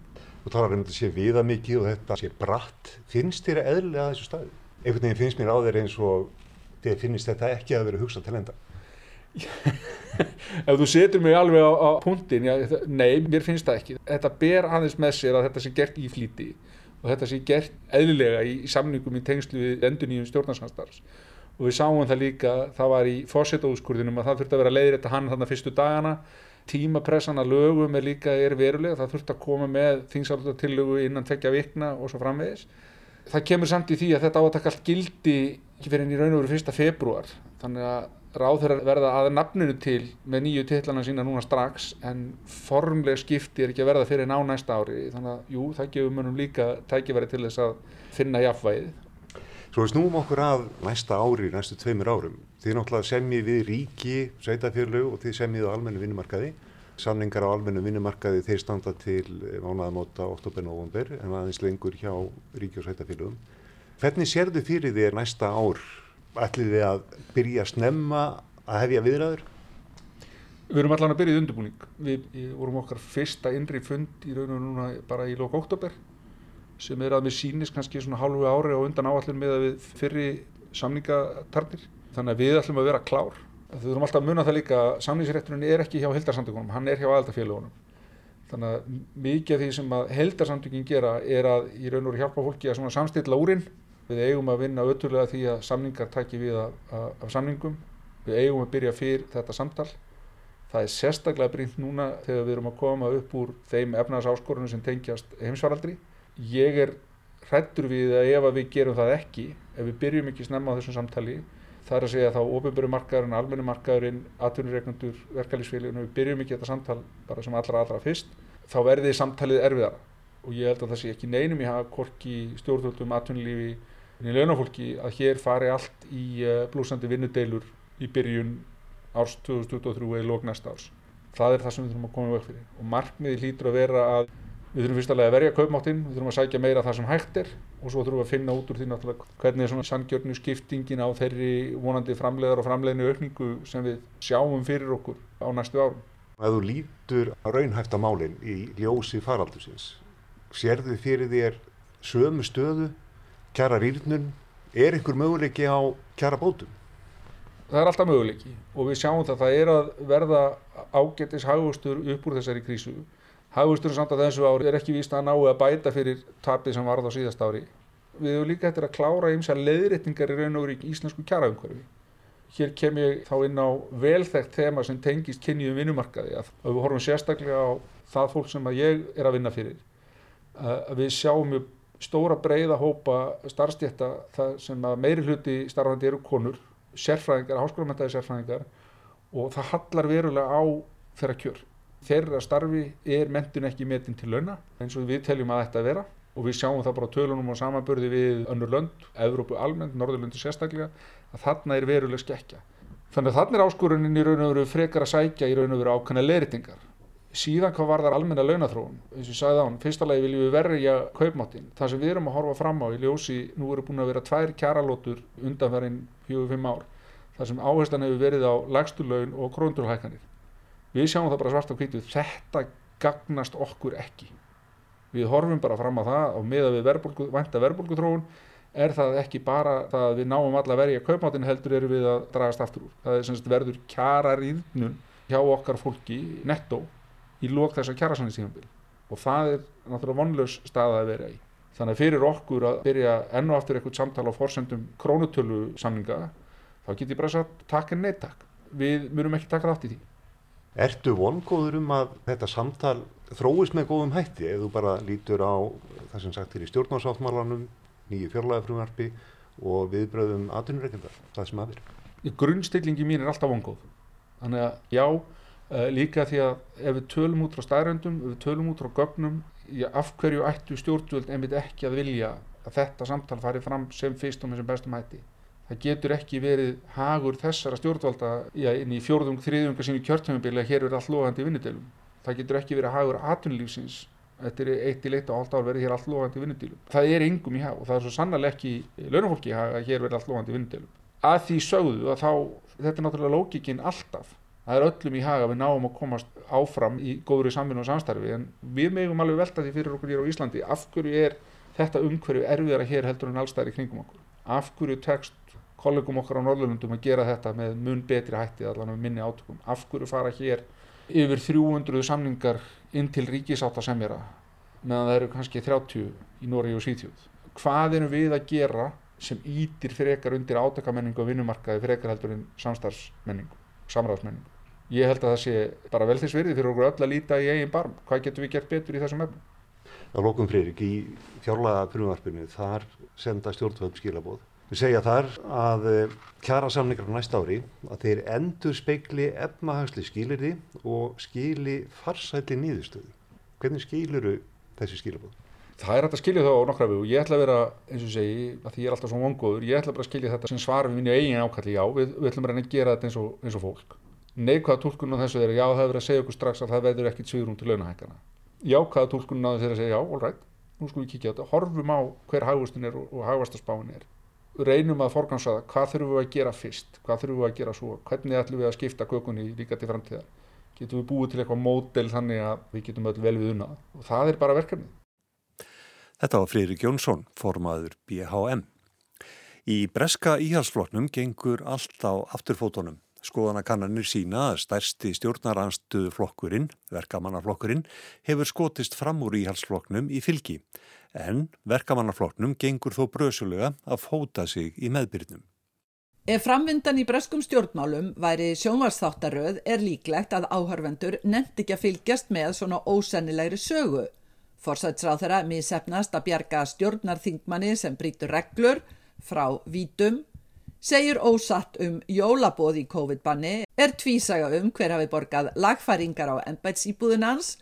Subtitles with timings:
[0.43, 4.07] Þú talar um þetta sé viða mikið og þetta sé bratt finnst þér að eðlega
[4.13, 4.49] þessu staði?
[4.85, 6.29] Einhvern veginn finnst mér á þeir eins og
[6.85, 8.55] þér finnst þetta ekki að vera hugsað til enda.
[10.67, 12.53] Ef þú setur mig alveg á, á punktin já,
[12.87, 13.97] nei, mér finnst það ekki.
[14.07, 16.47] Þetta ber aðeins með sér að þetta sé gert í flíti
[17.03, 19.75] og þetta sé gert eðlilega í, í samningum í tengslu
[21.57, 24.97] og við sáum það líka, það var í fósettóðskurðinum að það þurfti að vera leiðir
[24.97, 26.17] þetta hann þarna fyrstu dagana.
[26.67, 31.53] Tímapressan að lögum er líka er verulega, það þurfti að koma með þingsaldatillögu innan tvekja
[31.55, 32.67] vikna og svo framvegis.
[33.31, 35.39] Það kemur samt í því að þetta átak allt gildi
[35.77, 37.27] ekki fyrir enn í raun og veru fyrsta februar
[37.61, 38.05] þannig að
[38.37, 43.65] ráð þeirra verða að nafninu til með nýju tillana sína núna strax en formleg skipti
[43.65, 45.07] er ekki að verða fyrir ná næsta ári.
[45.13, 47.75] Þannig að jú, það gefur munum líka tækifæri til þess að
[48.13, 49.06] finna jafnvægið
[49.77, 52.37] Svo við snúum okkur að næsta ári, næstu tveimur árum.
[52.63, 56.47] Þið náttúrulega semjið við ríki, sveitafjörlu og þið semjið á almennu vinnumarkaði.
[56.97, 62.09] Samningar á almennu vinnumarkaði þeir standa til mánaðamóta oktober-november en aðeins lengur hjá
[62.57, 63.37] ríki og sveitafjörlum.
[64.01, 65.85] Hvernig sérðu fyrir þér næsta ár?
[66.47, 67.05] Ætlið þið að
[67.37, 68.25] byrja að snemma
[68.65, 69.47] að hefja viðræður?
[70.73, 71.89] Við erum allan að byrja í undirbúning.
[72.01, 75.93] Við vorum okkar fyrsta innri fund í raun og núna bara í lók oktober
[76.81, 79.89] sem er að með sínis kannski svona hálfu ári og undan áallin með að við
[79.97, 80.27] fyrri
[80.77, 81.83] samningatarnir.
[82.15, 83.41] Þannig að við ætlum að vera klár.
[83.67, 87.01] Þú þurfum alltaf að muna það líka að samningsrétturinn er ekki hjá heldarsamtökunum, hann er
[87.01, 87.73] hjá aðaltafélagunum.
[88.47, 88.85] Þannig að
[89.25, 92.71] mikið af því sem að heldarsamtökin gera er að í raun og veru hjálpa fólki
[92.71, 93.65] að samstilla úrinn.
[94.07, 97.75] Við eigum að vinna ötturlega því að samningar takki við af samningum.
[98.23, 99.89] Við eigum að byrja fyrr þetta samtal.
[100.71, 104.83] Það er sérstaklega brínt núna þegar við erum að koma upp úr þeim efnaðsáskorunum sem
[104.83, 105.97] tengjast heimsvaraldri
[106.37, 106.95] ég er
[107.47, 109.45] hrættur við að ef að við gerum það ekki
[109.77, 111.37] ef við byrjum ekki snemma á þessum samtali
[111.87, 116.69] það er að segja þá ofinböru markaðurinn, almennu markaðurinn, atvinnuregnundur, verkefælisfélaginu, við byrjum ekki þetta
[116.69, 116.97] samtal
[117.29, 118.33] bara sem allra allra fyrst,
[118.67, 120.01] þá verði samtalið erfiðara
[120.47, 123.71] og ég held að það sé ekki neinum í hafa korki stjórnvöldum, atvinnulífi,
[124.23, 127.65] í launafólki að hér fari allt í uh, blúsandi vinnudeilur
[128.01, 128.55] í byrjun
[129.17, 130.89] árs 2023 eða lók næsta árs.
[131.37, 134.05] Það er það sem við þurfum að koma vekk fyrir og markmiði hlýtur að vera
[134.15, 134.31] að
[134.73, 137.37] Við þurfum fyrst alveg að verja kaupmáttinn, við þurfum að sækja meira það sem hægt
[137.39, 140.35] er og svo þurfum við að finna út úr því náttúrulega hvernig er svona sangjörnu
[140.35, 145.79] skiptingin á þeirri vonandi framleiðar og framleiðinu aukningu sem við sjáum fyrir okkur á næstu
[145.79, 146.03] árum.
[146.37, 149.95] Ef þú lítur á raunhæfta málinn í ljósi faraldusins,
[150.51, 151.61] sérðu fyrir þér
[152.03, 152.91] sömu stöðu,
[153.55, 154.33] kjara rýrnun,
[154.75, 155.79] er einhver möguleiki á
[156.19, 156.69] kjara bótum?
[157.71, 160.41] Það er alltaf möguleiki og við sjáum það að það er að verða
[160.93, 162.93] ágetis hagustur upp úr þessari krísu
[163.55, 166.87] Hagusturinn samt að þessu ári er ekki víst að ná að bæta fyrir tapið sem
[166.87, 167.63] varð á síðast ári.
[168.17, 171.83] Við hefum líka eftir að klára að leiðréttingar í raun og í íslensku kjaraumhverfi.
[172.57, 173.69] Hér kem ég þá inn á
[174.03, 177.71] velþekkt þema sem tengist kynniðum vinnumarkaði að við horfum sérstaklega á
[178.13, 179.79] það fólk sem ég er að vinna fyrir.
[180.57, 181.67] Að við sjáum mjög
[182.03, 183.17] stóra breyða hópa
[183.51, 184.11] starfstjætta
[184.61, 186.59] sem að meiri hluti starfandi eru konur,
[186.97, 188.67] sérfræðingar, háskólamentaði sérfræðingar
[189.33, 190.63] og það hallar verulega á
[191.19, 191.65] þeirra kjör
[192.05, 196.05] þeirra starfi er mentun ekki metin til launa eins og við teljum að þetta vera
[196.37, 200.91] og við sjáum það bara tölunum og samanbörði við önnur lönd, Evrópu almennt, Norðurlöndu sérstaklega,
[201.33, 202.59] að þarna er veruleg skekja.
[203.15, 205.81] Þannig að þarna er áskorunin í raun og veru frekar að sækja í raun og
[205.81, 206.83] veru ákveðna leiritingar.
[207.37, 210.53] Síðan hvað var þar almenna launathróun, eins og ég sagði án, fyrsta lagi viljum við
[210.53, 211.67] verja kaupmáttin.
[211.77, 214.25] Það sem við erum að horfa fram á í ljósi, nú eru búin að vera
[214.29, 216.87] tvær kjaralótur undanferðin 4-5 ár,
[217.37, 220.26] þar sem áherslan hefur verið á lagstulaun og króndurhækkanir
[220.97, 222.65] við sjáum það bara svart á kvítu þetta
[223.01, 224.27] gagnast okkur ekki.
[225.15, 228.23] Við horfum bara fram á það og með að við verðbólgu, vænta verðbólguþróun
[228.77, 232.07] er það ekki bara það að við náum alla verið að kaupmáttin heldur eru við
[232.11, 232.95] að dragast aftur úr.
[233.05, 234.97] Það er semst verður kjara rýðnun
[235.29, 236.81] hjá okkar fólki netto
[237.41, 238.65] í lók þess að kjara sannistíðanbíl
[239.07, 241.37] og það er náttúrulega vonlaus stað að vera í.
[241.77, 246.19] Þannig að fyrir okkur að byrja ennu aftur eitthvað samtala á forsendum krónutölu samninga
[246.85, 248.45] þá getur ég bara sagt takk en neittak
[248.77, 249.99] við myrum ekki taka þátt í því
[250.77, 252.97] Ertu vongóður um að þetta samtal
[253.33, 255.57] þróist með góðum hætti ef þú bara lítur á
[256.11, 257.63] það sem sagt er í stjórnásáttmálanum,
[258.11, 259.07] nýju fjörlæðafrumvarfi
[259.65, 261.81] og viðbröðum atvinnureikendar, það sem aðeir?
[262.37, 263.81] Grunnstillingi mín er alltaf vongóð.
[264.43, 268.39] Þannig að já, uh, líka því að ef við tölum út frá staðröndum, ef við
[268.45, 269.41] tölum út frá gögnum,
[269.91, 272.35] af hverju ættu stjórnvöld einmitt ekki að vilja
[272.67, 275.19] að þetta samtal fari fram sem fyrst og með sem bestum hætti
[275.67, 280.69] það getur ekki verið hagur þessara stjórnvalda já, inn í fjórðung, þriðjunga sínu kjörtæmubili að
[280.71, 281.89] hér verið allt lofandi vinnudelum.
[282.23, 283.97] Það getur ekki verið hagur atvinnulífsins,
[284.41, 286.81] þetta er eitt í leitt og halvt ár verið hér allt lofandi vinnudelum.
[286.93, 288.73] Það er yngum í hag og það er svo sannlega ekki
[289.11, 290.91] launafólki að hér verið allt lofandi vinnudelum.
[291.27, 292.31] Að því sögðu að þá,
[292.77, 294.35] þetta er náttúrulega lókikinn alltaf.
[294.67, 297.87] Það er öllum í hag að við náum að komast áfram í góðri samvinnu og
[297.87, 301.37] samstarfi en við megum alveg velta því fyrir okkur hér á Íslandi af hverju er
[301.77, 304.19] þetta umhverju erfiðara hér heldur en allstæðir í kringum okkur.
[304.57, 305.46] Af hverju tekst
[305.77, 309.59] kollegum okkar á Norðurlundum að gera þetta með mun betri hætti allan með minni átökum.
[309.65, 310.63] Af hverju fara hér
[311.07, 312.59] yfir 300 samningar
[312.97, 314.19] inn til ríkisáttasemjara
[314.83, 316.07] meðan það eru kannski 30
[316.43, 317.25] í Nóri og Svíþjóð.
[317.57, 322.43] Hvað erum við að gera sem ítir frekar undir átakamenningu og vinnumarkaði frekar heldur en
[322.61, 323.57] samstarfsmenningu,
[323.89, 324.53] samræðsmenningu.
[324.93, 325.55] Ég held að það sé
[325.91, 327.95] bara vel þess virði fyrir okkur öll að líta í eigin barm.
[328.07, 329.41] Hvað getum við gert betur í þessum efnum?
[330.15, 332.85] Á lokum Freirik, í fjárlaga frumvarpinu þar
[333.19, 338.21] senda stjórnvöld skilabóð Við segja þar að eh, kjara samningar á næst ári að þeir
[338.35, 340.49] endur speikli efnahagsli skilirði
[340.83, 343.13] og skili farsæli nýðustöðu.
[343.63, 344.33] Hvernig skiluru
[344.75, 345.37] þessi skilabóð?
[345.79, 347.57] Það er hægt að skilja það á nokkra við og ég ætla að vera,
[347.93, 350.33] eins og segi, að því ég er alltaf svo vongóður, ég ætla bara að skilja
[350.33, 352.97] þetta sem svar við minni eigin ákalli já, við, við ætlum að reyna að gera
[352.97, 353.95] þetta eins og, eins og fólk.
[354.49, 356.85] Neikvæða tólkunum á þessu er já, það hefur verið að segja okkur strax að það
[356.89, 358.19] veður ekkit sviðrún til launahækana.
[358.73, 360.45] Jákvæða tólkunum á þessu er að segja já, all right,
[360.81, 361.99] nú skulum við kíkja þetta, horfum á
[362.33, 364.05] hver hagvastin er og hagvastaspáin er
[364.65, 367.97] reynum að forgansaða hvað þurfum við að gera fyrst, hvað þurfum við að gera svo,
[368.07, 370.25] hvernig ætlum við að skipta kökunni líka til framtíðar.
[370.77, 374.07] Getum við búið til eitthvað módel þannig að við getum öll vel við unnað og
[374.07, 374.89] það er bara verkefni.
[376.17, 378.63] Þetta var Freyri Gjónsson, formaður BHM.
[379.67, 383.01] Í breska íhalsfloknum gengur allt á afturfótonum.
[383.27, 387.83] Skoðanakannanir sína að stærsti stjórnaranstuðu flokkurinn, verkamannaflokkurinn,
[388.27, 390.61] hefur skotist fram úr íhalsfloknum í fylgi
[391.17, 395.43] en verkamannafloknum gengur þó brösulega að fóta sig í meðbyrnum.
[396.27, 402.33] Ef framvindan í breskum stjórnmálum væri sjónvarsþáttaröð er líklegt að áhörvendur nefndi ekki að fylgjast
[402.35, 404.03] með svona ósennilegri sögu.
[404.59, 408.83] Forsætsráð þeirra missefnast að bjarga stjórnarþingmanni sem brítur reglur
[409.23, 410.25] frá vítum,
[410.81, 417.57] segir ósatt um jólabóð í COVID-banni, er tvísaga um hver hafi borgað lagfæringar á ennbætsýbúðinans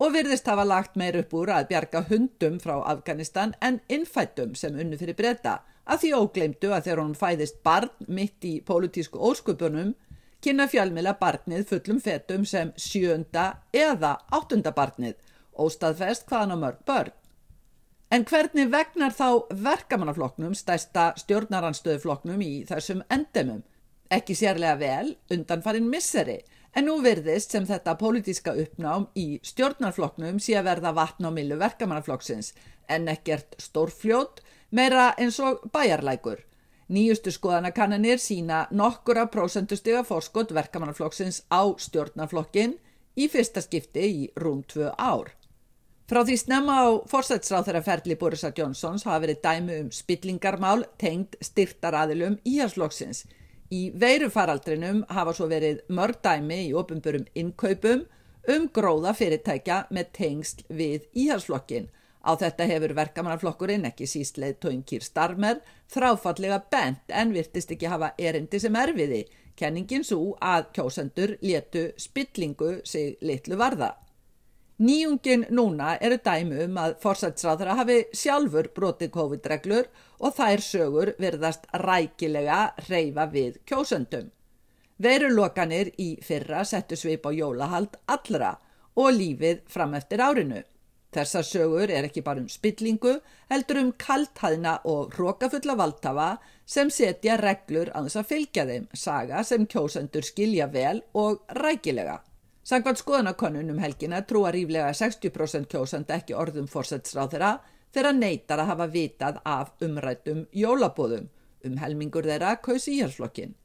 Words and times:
og 0.00 0.14
virðist 0.14 0.46
hafa 0.48 0.64
lagt 0.64 0.96
meir 0.96 1.18
upp 1.20 1.34
úr 1.36 1.52
að 1.52 1.68
bjarga 1.72 2.04
hundum 2.08 2.60
frá 2.62 2.78
Afganistan 2.92 3.52
en 3.60 3.80
innfættum 3.88 4.54
sem 4.56 4.78
unnu 4.78 4.96
fyrir 5.00 5.18
breyta 5.18 5.60
að 5.90 6.04
því 6.04 6.12
ógleimdu 6.20 6.70
að 6.72 6.86
þegar 6.86 7.02
hún 7.02 7.18
fæðist 7.18 7.60
barn 7.66 7.90
mitt 8.08 8.46
í 8.46 8.60
pólutísku 8.64 9.18
óskupunum 9.18 9.94
kynna 10.40 10.68
fjálmila 10.72 11.16
barnið 11.20 11.66
fullum 11.68 12.00
fetum 12.00 12.46
sem 12.48 12.72
sjönda 12.80 13.50
eða 13.76 14.16
áttunda 14.32 14.72
barnið 14.76 15.18
óstaðfest 15.60 16.28
hvaðan 16.30 16.56
á 16.56 16.58
mörg 16.62 16.84
börn. 16.88 17.12
En 18.10 18.24
hvernig 18.26 18.72
vegnar 18.72 19.12
þá 19.14 19.46
verkamannafloknum 19.54 20.54
stærsta 20.58 21.12
stjórnaranstöðufloknum 21.20 22.40
í 22.42 22.64
þessum 22.66 23.04
endemum? 23.06 23.60
Ekki 24.10 24.34
sérlega 24.34 24.74
vel 24.80 25.12
undan 25.30 25.62
farin 25.62 25.86
misseri, 25.86 26.40
en 26.74 26.88
nú 26.90 26.96
virðist 27.04 27.54
sem 27.54 27.68
þetta 27.70 27.94
pólitíska 28.00 28.56
uppnám 28.64 29.06
í 29.14 29.38
stjórnarfloknum 29.46 30.42
sé 30.42 30.58
að 30.58 30.66
verða 30.72 30.94
vatn 30.98 31.30
á 31.30 31.30
millu 31.38 31.60
verkamannaflokksins, 31.62 32.50
en 32.90 33.06
ekkert 33.14 33.54
stórfljót, 33.62 34.42
meira 34.74 35.12
eins 35.14 35.38
og 35.38 35.62
bæjarlækur. 35.70 36.42
Nýjustu 36.90 37.30
skoðanakannanir 37.30 38.18
sína 38.18 38.64
nokkura 38.74 39.28
prósentustiga 39.30 40.02
fórskot 40.02 40.50
verkamannaflokksins 40.50 41.44
á 41.46 41.62
stjórnarflokkin 41.78 42.74
í 43.14 43.30
fyrsta 43.30 43.62
skipti 43.62 44.10
í 44.10 44.32
rúm 44.34 44.66
tvö 44.66 44.90
ár. 44.98 45.30
Frá 46.10 46.24
því 46.26 46.36
snemma 46.40 46.74
á 46.82 46.86
fórsætsráð 47.06 47.68
þeirra 47.68 47.82
ferli 47.86 48.16
Borisa 48.18 48.50
Jónsons 48.50 49.04
hafa 49.06 49.20
verið 49.22 49.44
dæmi 49.44 49.76
um 49.84 49.92
spillingarmál 49.94 50.82
tengd 50.98 51.36
styrtaraðilum 51.38 52.40
íhalsflokksins. 52.42 53.22
Í 53.70 53.92
veirufaraldrinum 53.94 55.04
hafa 55.06 55.36
svo 55.38 55.46
verið 55.52 55.84
mörg 55.86 56.18
dæmi 56.24 56.64
í 56.64 56.74
ofinbörum 56.74 57.28
innkaupum 57.38 58.02
um 58.50 58.66
gróða 58.74 59.14
fyrirtækja 59.14 59.84
með 59.94 60.10
tengsl 60.18 60.66
við 60.74 61.06
íhalsflokkin 61.14 61.86
Á 62.20 62.36
þetta 62.36 62.66
hefur 62.68 62.92
verkamannaflokkurinn 62.98 63.86
ekki 63.88 64.08
sístleið 64.10 64.58
tóinkýr 64.64 65.04
starmer 65.04 65.62
þráfallega 65.92 66.58
bent 66.72 67.14
en 67.16 67.32
virtist 67.32 67.72
ekki 67.72 67.88
hafa 67.88 68.12
erindi 68.18 68.60
sem 68.60 68.76
erfiði, 68.76 69.22
kenningin 69.56 70.04
svo 70.04 70.34
að 70.36 70.68
kjósendur 70.76 71.38
letu 71.40 71.88
spillingu 71.96 72.80
sig 72.84 73.16
litlu 73.24 73.56
varða. 73.60 73.94
Nýjungin 74.80 75.42
núna 75.52 75.98
eru 76.00 76.16
dæmu 76.24 76.62
um 76.64 76.78
að 76.80 76.94
forsætsráðra 77.02 77.74
hafi 77.76 77.96
sjálfur 78.16 78.70
brotið 78.72 79.10
COVID-reglur 79.12 79.90
og 80.24 80.32
þær 80.38 80.62
sögur 80.64 81.10
virðast 81.20 81.66
rækilega 81.82 82.60
reyfa 82.86 83.26
við 83.34 83.58
kjósendum. 83.68 84.30
Verulokanir 84.96 85.90
í 86.00 86.14
fyrra 86.24 86.62
settu 86.64 86.96
svip 86.96 87.28
á 87.28 87.30
jólahald 87.32 87.98
allra 88.08 88.54
og 88.96 89.12
lífið 89.18 89.60
fram 89.68 89.98
eftir 90.00 90.24
árinu. 90.24 90.62
Þessar 91.12 91.44
sögur 91.44 91.92
er 91.92 92.08
ekki 92.08 92.24
bara 92.24 92.40
um 92.40 92.48
spillingu, 92.48 93.18
heldur 93.52 93.82
um 93.82 93.92
kalthæðna 93.92 94.78
og 94.88 95.12
hrókafulla 95.12 95.76
valdhafa 95.76 96.30
sem 96.64 96.88
setja 96.88 97.36
reglur 97.36 97.92
að 97.92 98.08
þess 98.08 98.22
að 98.22 98.32
fylgja 98.32 98.66
þeim, 98.72 98.88
saga 98.94 99.44
sem 99.44 99.68
kjósendur 99.68 100.24
skilja 100.24 100.72
vel 100.72 101.02
og 101.12 101.44
rækilega. 101.60 102.22
Sangvann 102.70 102.98
skoðanakonun 103.00 103.72
um 103.72 103.78
helgina 103.82 104.20
trúa 104.22 104.52
ríflega 104.54 104.92
60% 104.94 105.66
kjósenda 105.72 106.14
ekki 106.20 106.36
orðum 106.38 106.68
fórsætsráð 106.70 107.32
þeirra 107.32 107.48
þeirra 107.90 108.12
neytar 108.14 108.60
að 108.62 108.70
hafa 108.70 108.86
vitað 108.92 109.40
af 109.42 109.72
umrættum 109.82 110.44
jólabóðum 110.54 111.26
um 111.66 111.80
helmingur 111.82 112.28
þeirra 112.30 112.52
kausi 112.62 112.94
íhalsflokkin. 113.00 113.56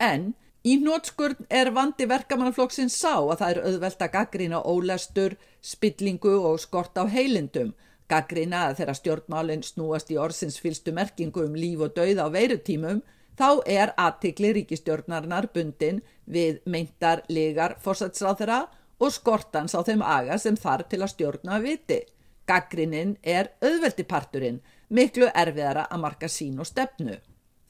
En 0.00 0.32
Í 0.64 0.78
nótskurn 0.80 1.44
er 1.52 1.68
vandi 1.76 2.06
verkamannaflokksinn 2.08 2.88
sá 2.88 3.18
að 3.18 3.34
það 3.40 3.50
er 3.50 3.58
auðvelt 3.68 4.04
að 4.06 4.12
gaggrina 4.14 4.60
ólestur, 4.64 5.34
spillingu 5.60 6.38
og 6.48 6.56
skort 6.62 6.96
á 6.96 7.04
heilindum, 7.04 7.74
gaggrina 8.08 8.62
að 8.70 8.78
þeirra 8.78 8.94
stjórnmálinn 8.96 9.66
snúast 9.66 10.14
í 10.14 10.16
orðsins 10.16 10.56
fylstu 10.64 10.94
merkingu 10.96 11.44
um 11.44 11.58
líf 11.60 11.84
og 11.84 11.92
dauð 11.98 12.16
á 12.16 12.32
veirutímum, 12.32 13.02
þá 13.38 13.48
er 13.66 13.92
aðtikli 13.96 14.52
ríkistjórnarnar 14.58 15.50
bundin 15.54 16.00
við 16.24 16.62
meintar 16.66 17.24
legar 17.28 17.76
fórsatsráð 17.84 18.40
þeirra 18.40 18.62
og 19.00 19.12
skortans 19.12 19.74
á 19.74 19.80
þeim 19.82 20.02
aga 20.06 20.38
sem 20.38 20.56
þarf 20.56 20.88
til 20.88 21.02
að 21.02 21.12
stjórna 21.14 21.58
að 21.58 21.68
viti. 21.68 22.00
Gaggrinin 22.46 23.16
er 23.22 23.54
auðveldiparturinn, 23.64 24.60
miklu 24.88 25.30
erfiðara 25.34 25.86
að 25.90 26.04
marka 26.04 26.28
sín 26.28 26.60
og 26.60 26.68
stefnu 26.68 27.20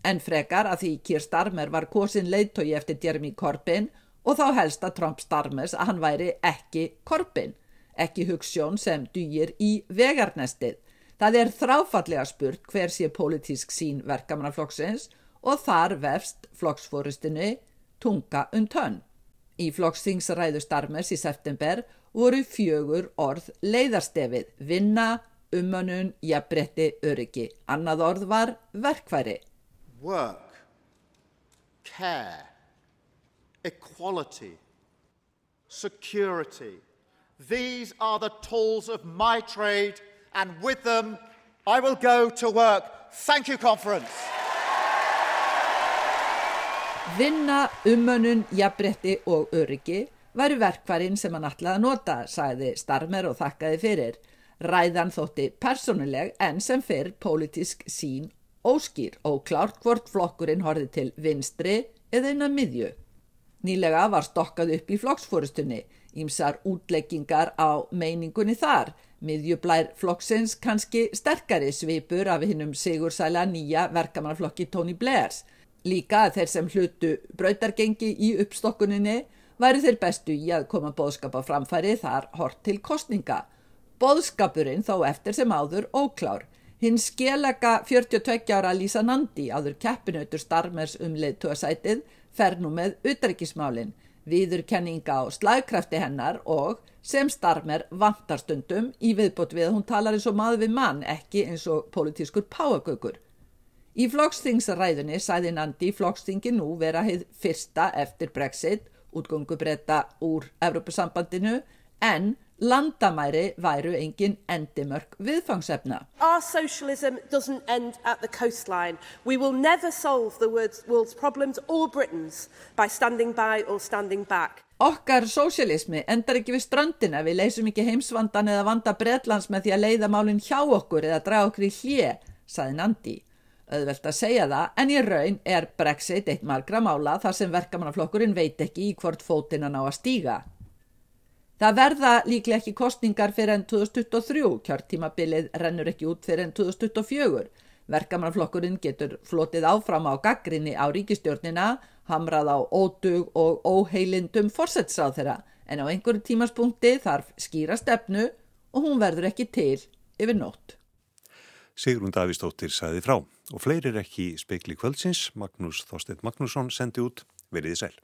en 0.04 0.20
frekar 0.20 0.68
að 0.68 0.80
því 0.82 0.92
Kýr 1.08 1.24
Starmer 1.24 1.72
var 1.72 1.88
kosin 1.92 2.30
leiðtogi 2.30 2.74
eftir 2.76 3.00
Jeremy 3.02 3.32
Corbyn 3.40 3.88
og 4.24 4.38
þá 4.38 4.46
helst 4.60 4.84
að 4.84 4.96
Trump 4.98 5.20
Starmers 5.20 5.74
að 5.74 5.90
hann 5.90 6.00
væri 6.02 6.30
ekki 6.44 6.84
Corbyn, 7.08 7.54
ekki 7.96 8.28
hugssjón 8.28 8.78
sem 8.80 9.06
dýir 9.14 9.54
í 9.60 9.84
vegarnestið. 9.88 10.76
Það 11.20 11.38
er 11.40 11.52
þráfallega 11.58 12.24
spurt 12.28 12.64
hver 12.72 12.92
sé 12.92 13.08
politísk 13.08 13.72
sín 13.72 14.02
verkamannaflokksins 14.06 15.08
og 15.08 15.20
þar 15.52 15.98
vefst 16.00 16.48
flokksfórustinni 16.56 17.58
tunga 18.00 18.48
um 18.56 18.66
tönn. 18.66 19.02
Í 19.60 19.70
flokksingsræðu 19.70 20.62
Starmers 20.64 21.12
í 21.14 21.18
september 21.20 21.84
voru 22.16 22.40
fjögur 22.46 23.10
orð 23.20 23.50
leiðarstefið, 23.62 24.48
vinna, 24.58 25.20
umönun, 25.54 26.14
jafnbretti, 26.24 26.94
öryggi. 27.06 27.50
Annað 27.70 28.06
orð 28.08 28.30
var 28.30 28.56
verkværi 28.72 29.40
work, 30.04 30.52
care, 31.82 32.46
equality, 33.64 34.58
security. 35.68 36.74
These 37.48 37.94
are 38.00 38.18
the 38.18 38.30
tools 38.42 38.88
of 38.88 39.04
my 39.04 39.40
trade, 39.40 40.00
and 40.34 40.50
with 40.60 40.82
them, 40.82 41.16
I 41.66 41.80
will 41.80 41.96
go 41.96 42.28
to 42.28 42.50
work. 42.50 42.84
Thank 43.12 43.48
you, 43.48 43.56
conference. 43.56 44.10
Vinna, 47.18 47.68
umönnun, 47.86 48.40
jafnbretti 48.50 49.12
og 49.30 49.52
öryggi 49.54 50.00
væri 50.34 50.56
verkvarinn 50.58 51.14
sem 51.14 51.36
hann 51.36 51.44
ætlaði 51.46 51.78
að 51.78 51.84
nota, 51.84 52.16
sæði 52.26 52.72
Starmer 52.74 53.28
og 53.28 53.36
þakkaði 53.38 53.78
fyrir. 53.78 54.16
Ræðan 54.66 55.12
þótti 55.14 55.44
persónuleg 55.62 56.32
en 56.42 56.58
sem 56.64 56.82
fyrir 56.82 57.12
pólitísk 57.22 57.86
sín 57.86 58.26
óskýr 58.66 59.20
og 59.30 59.44
klárt 59.46 59.78
hvort 59.84 60.10
flokkurinn 60.10 60.66
horfið 60.66 60.90
til 60.98 61.06
vinstri 61.14 61.76
eða 62.10 62.34
innan 62.34 62.58
miðju. 62.58 62.90
Nýlega 63.62 64.08
var 64.10 64.26
stokkað 64.26 64.74
upp 64.80 64.90
í 64.90 64.98
flokksfórustunni, 65.06 65.84
ímsar 66.18 66.58
útleggingar 66.66 67.54
á 67.54 67.78
meiningunni 67.94 68.58
þar, 68.58 68.90
miðjublær 69.22 69.92
flokksins 70.02 70.58
kannski 70.58 71.12
sterkari 71.14 71.70
svipur 71.70 72.26
af 72.26 72.42
hinnum 72.42 72.74
sigursæla 72.74 73.46
nýja 73.46 73.86
verkamannaflokki 73.94 74.66
Tony 74.66 74.98
Blairs. 74.98 75.44
Líka 75.84 76.24
að 76.26 76.36
þeir 76.38 76.50
sem 76.50 76.68
hlutu 76.72 77.08
brautargengi 77.36 78.10
í 78.16 78.30
uppstokkuninni 78.40 79.16
væri 79.60 79.82
þeir 79.84 79.98
bestu 80.00 80.32
í 80.32 80.48
að 80.56 80.68
koma 80.70 80.94
bóðskap 80.96 81.36
á 81.36 81.40
framfæri 81.44 81.96
þar 82.00 82.30
hort 82.38 82.62
til 82.64 82.78
kostninga. 82.80 83.44
Bóðskapurinn 84.00 84.84
þó 84.86 85.04
eftir 85.06 85.36
sem 85.36 85.52
áður 85.52 85.90
óklár. 85.92 86.46
Hinn 86.80 86.96
skelega 86.98 87.76
42 87.88 88.56
ára 88.56 88.72
Lísa 88.76 89.02
Nandi 89.04 89.50
áður 89.52 89.76
keppinautur 89.80 90.42
starmers 90.42 90.96
um 91.00 91.14
leðtúasætið 91.20 92.02
fer 92.34 92.56
nú 92.60 92.72
með 92.74 92.96
utryggismálinn, 93.12 93.92
viðurkenninga 94.24 95.20
á 95.20 95.24
slagkrafti 95.30 96.00
hennar 96.00 96.40
og 96.44 96.80
sem 97.04 97.28
starmer 97.28 97.84
vantarstundum 97.92 98.90
í 99.04 99.12
viðbót 99.16 99.52
við 99.52 99.68
að 99.68 99.76
hún 99.76 99.86
talar 99.88 100.16
eins 100.16 100.26
og 100.26 100.36
maður 100.40 100.64
við 100.64 100.74
mann 100.80 101.04
ekki 101.04 101.44
eins 101.44 101.68
og 101.68 101.90
politískur 101.94 102.48
páagökur. 102.48 103.20
Í 103.94 104.08
flokksþingsræðunni 104.10 105.20
sæði 105.22 105.52
Nandi 105.54 105.92
flokksþingi 105.94 106.50
nú 106.56 106.72
vera 106.80 107.04
heið 107.06 107.28
fyrsta 107.38 107.92
eftir 107.94 108.32
Brexit, 108.34 108.88
útgöngubretta 109.14 110.00
úr 110.26 110.48
Evrópusambandinu 110.58 111.60
en 112.02 112.32
landamæri 112.58 113.52
væru 113.54 113.92
engin 113.94 114.34
endimörk 114.50 115.14
viðfangsefna. 115.22 116.00
Our 116.18 116.40
socialism 116.42 117.20
doesn't 117.30 117.62
end 117.68 117.94
at 118.04 118.18
the 118.18 118.28
coastline. 118.28 118.98
We 119.24 119.36
will 119.36 119.52
never 119.52 119.92
solve 119.92 120.38
the 120.38 120.50
world's 120.50 121.14
problems 121.14 121.60
or 121.68 121.86
Britain's 121.88 122.48
by 122.76 122.88
standing 122.88 123.32
by 123.32 123.62
or 123.68 123.78
standing 123.78 124.24
back. 124.24 124.64
Okkar 124.80 125.28
sósialismi 125.30 126.02
endar 126.08 126.40
ekki 126.40 126.56
við 126.56 126.64
strandina, 126.66 127.22
við 127.22 127.38
leysum 127.44 127.70
ekki 127.70 127.86
heimsvandan 127.86 128.50
eða 128.50 128.66
vanda 128.66 128.96
Breitlands 128.98 129.46
með 129.54 129.68
því 129.68 129.76
að 129.76 129.84
leiða 129.86 130.10
málinn 130.10 130.42
hjá 130.42 130.58
okkur 130.66 131.06
eða 131.06 131.22
draga 131.22 131.52
okkur 131.52 131.68
í 131.68 131.70
hljé, 131.78 132.10
saði 132.46 132.74
Nandi. 132.80 133.16
Öðvelt 133.72 134.04
að 134.04 134.16
segja 134.18 134.48
það, 134.48 134.64
en 134.76 134.90
í 134.92 134.98
raun 135.00 135.38
er 135.48 135.66
Brexit 135.78 136.28
eitt 136.28 136.42
margra 136.44 136.82
mála 136.84 137.16
þar 137.22 137.36
sem 137.38 137.52
verkamannaflokkurinn 137.52 138.36
veit 138.36 138.60
ekki 138.60 138.90
í 138.90 138.96
hvort 139.00 139.24
fótina 139.24 139.70
ná 139.72 139.80
að 139.86 139.96
stíga. 139.96 140.42
Það 141.62 141.76
verða 141.78 142.12
líklega 142.26 142.58
ekki 142.60 142.74
kostningar 142.76 143.32
fyrir 143.32 143.54
enn 143.54 143.64
2023, 143.70 144.42
kjörtímabilið 144.66 145.48
rennur 145.62 145.88
ekki 145.94 146.08
út 146.10 146.26
fyrir 146.26 146.44
enn 146.44 146.52
2024. 146.56 147.46
Verkamannflokkurinn 147.94 148.76
getur 148.82 149.18
flotið 149.28 149.64
áfram 149.70 150.08
á 150.12 150.14
gaggrinni 150.20 150.76
á 150.76 150.84
ríkistjórnina, 150.92 151.78
hamrað 152.10 152.52
á 152.52 152.58
ódug 152.68 153.32
og 153.32 153.64
óheilindum 153.64 154.52
fórsetsráð 154.52 155.18
þeirra, 155.20 155.36
en 155.70 155.80
á 155.80 155.88
einhverju 155.88 156.24
tímaspunkti 156.28 156.98
þarf 157.00 157.32
skýra 157.40 157.80
stefnu 157.80 158.28
og 158.74 158.84
hún 158.84 159.00
verður 159.00 159.30
ekki 159.30 159.48
til 159.48 159.78
yfir 160.20 160.36
nótt. 160.36 160.76
Sigrun 161.74 162.14
Davísdóttir 162.14 162.70
saði 162.70 163.02
frá. 163.04 163.18
Og 163.52 163.60
fleiri 163.62 163.90
er 163.90 164.00
ekki 164.04 164.34
speikli 164.40 164.76
kvöldsins, 164.78 165.28
Magnús 165.34 165.82
Þorstein 165.88 166.22
Magnússon 166.22 166.70
sendi 166.70 167.02
út. 167.02 167.26
Veriði 167.54 167.80
sæl. 167.82 167.96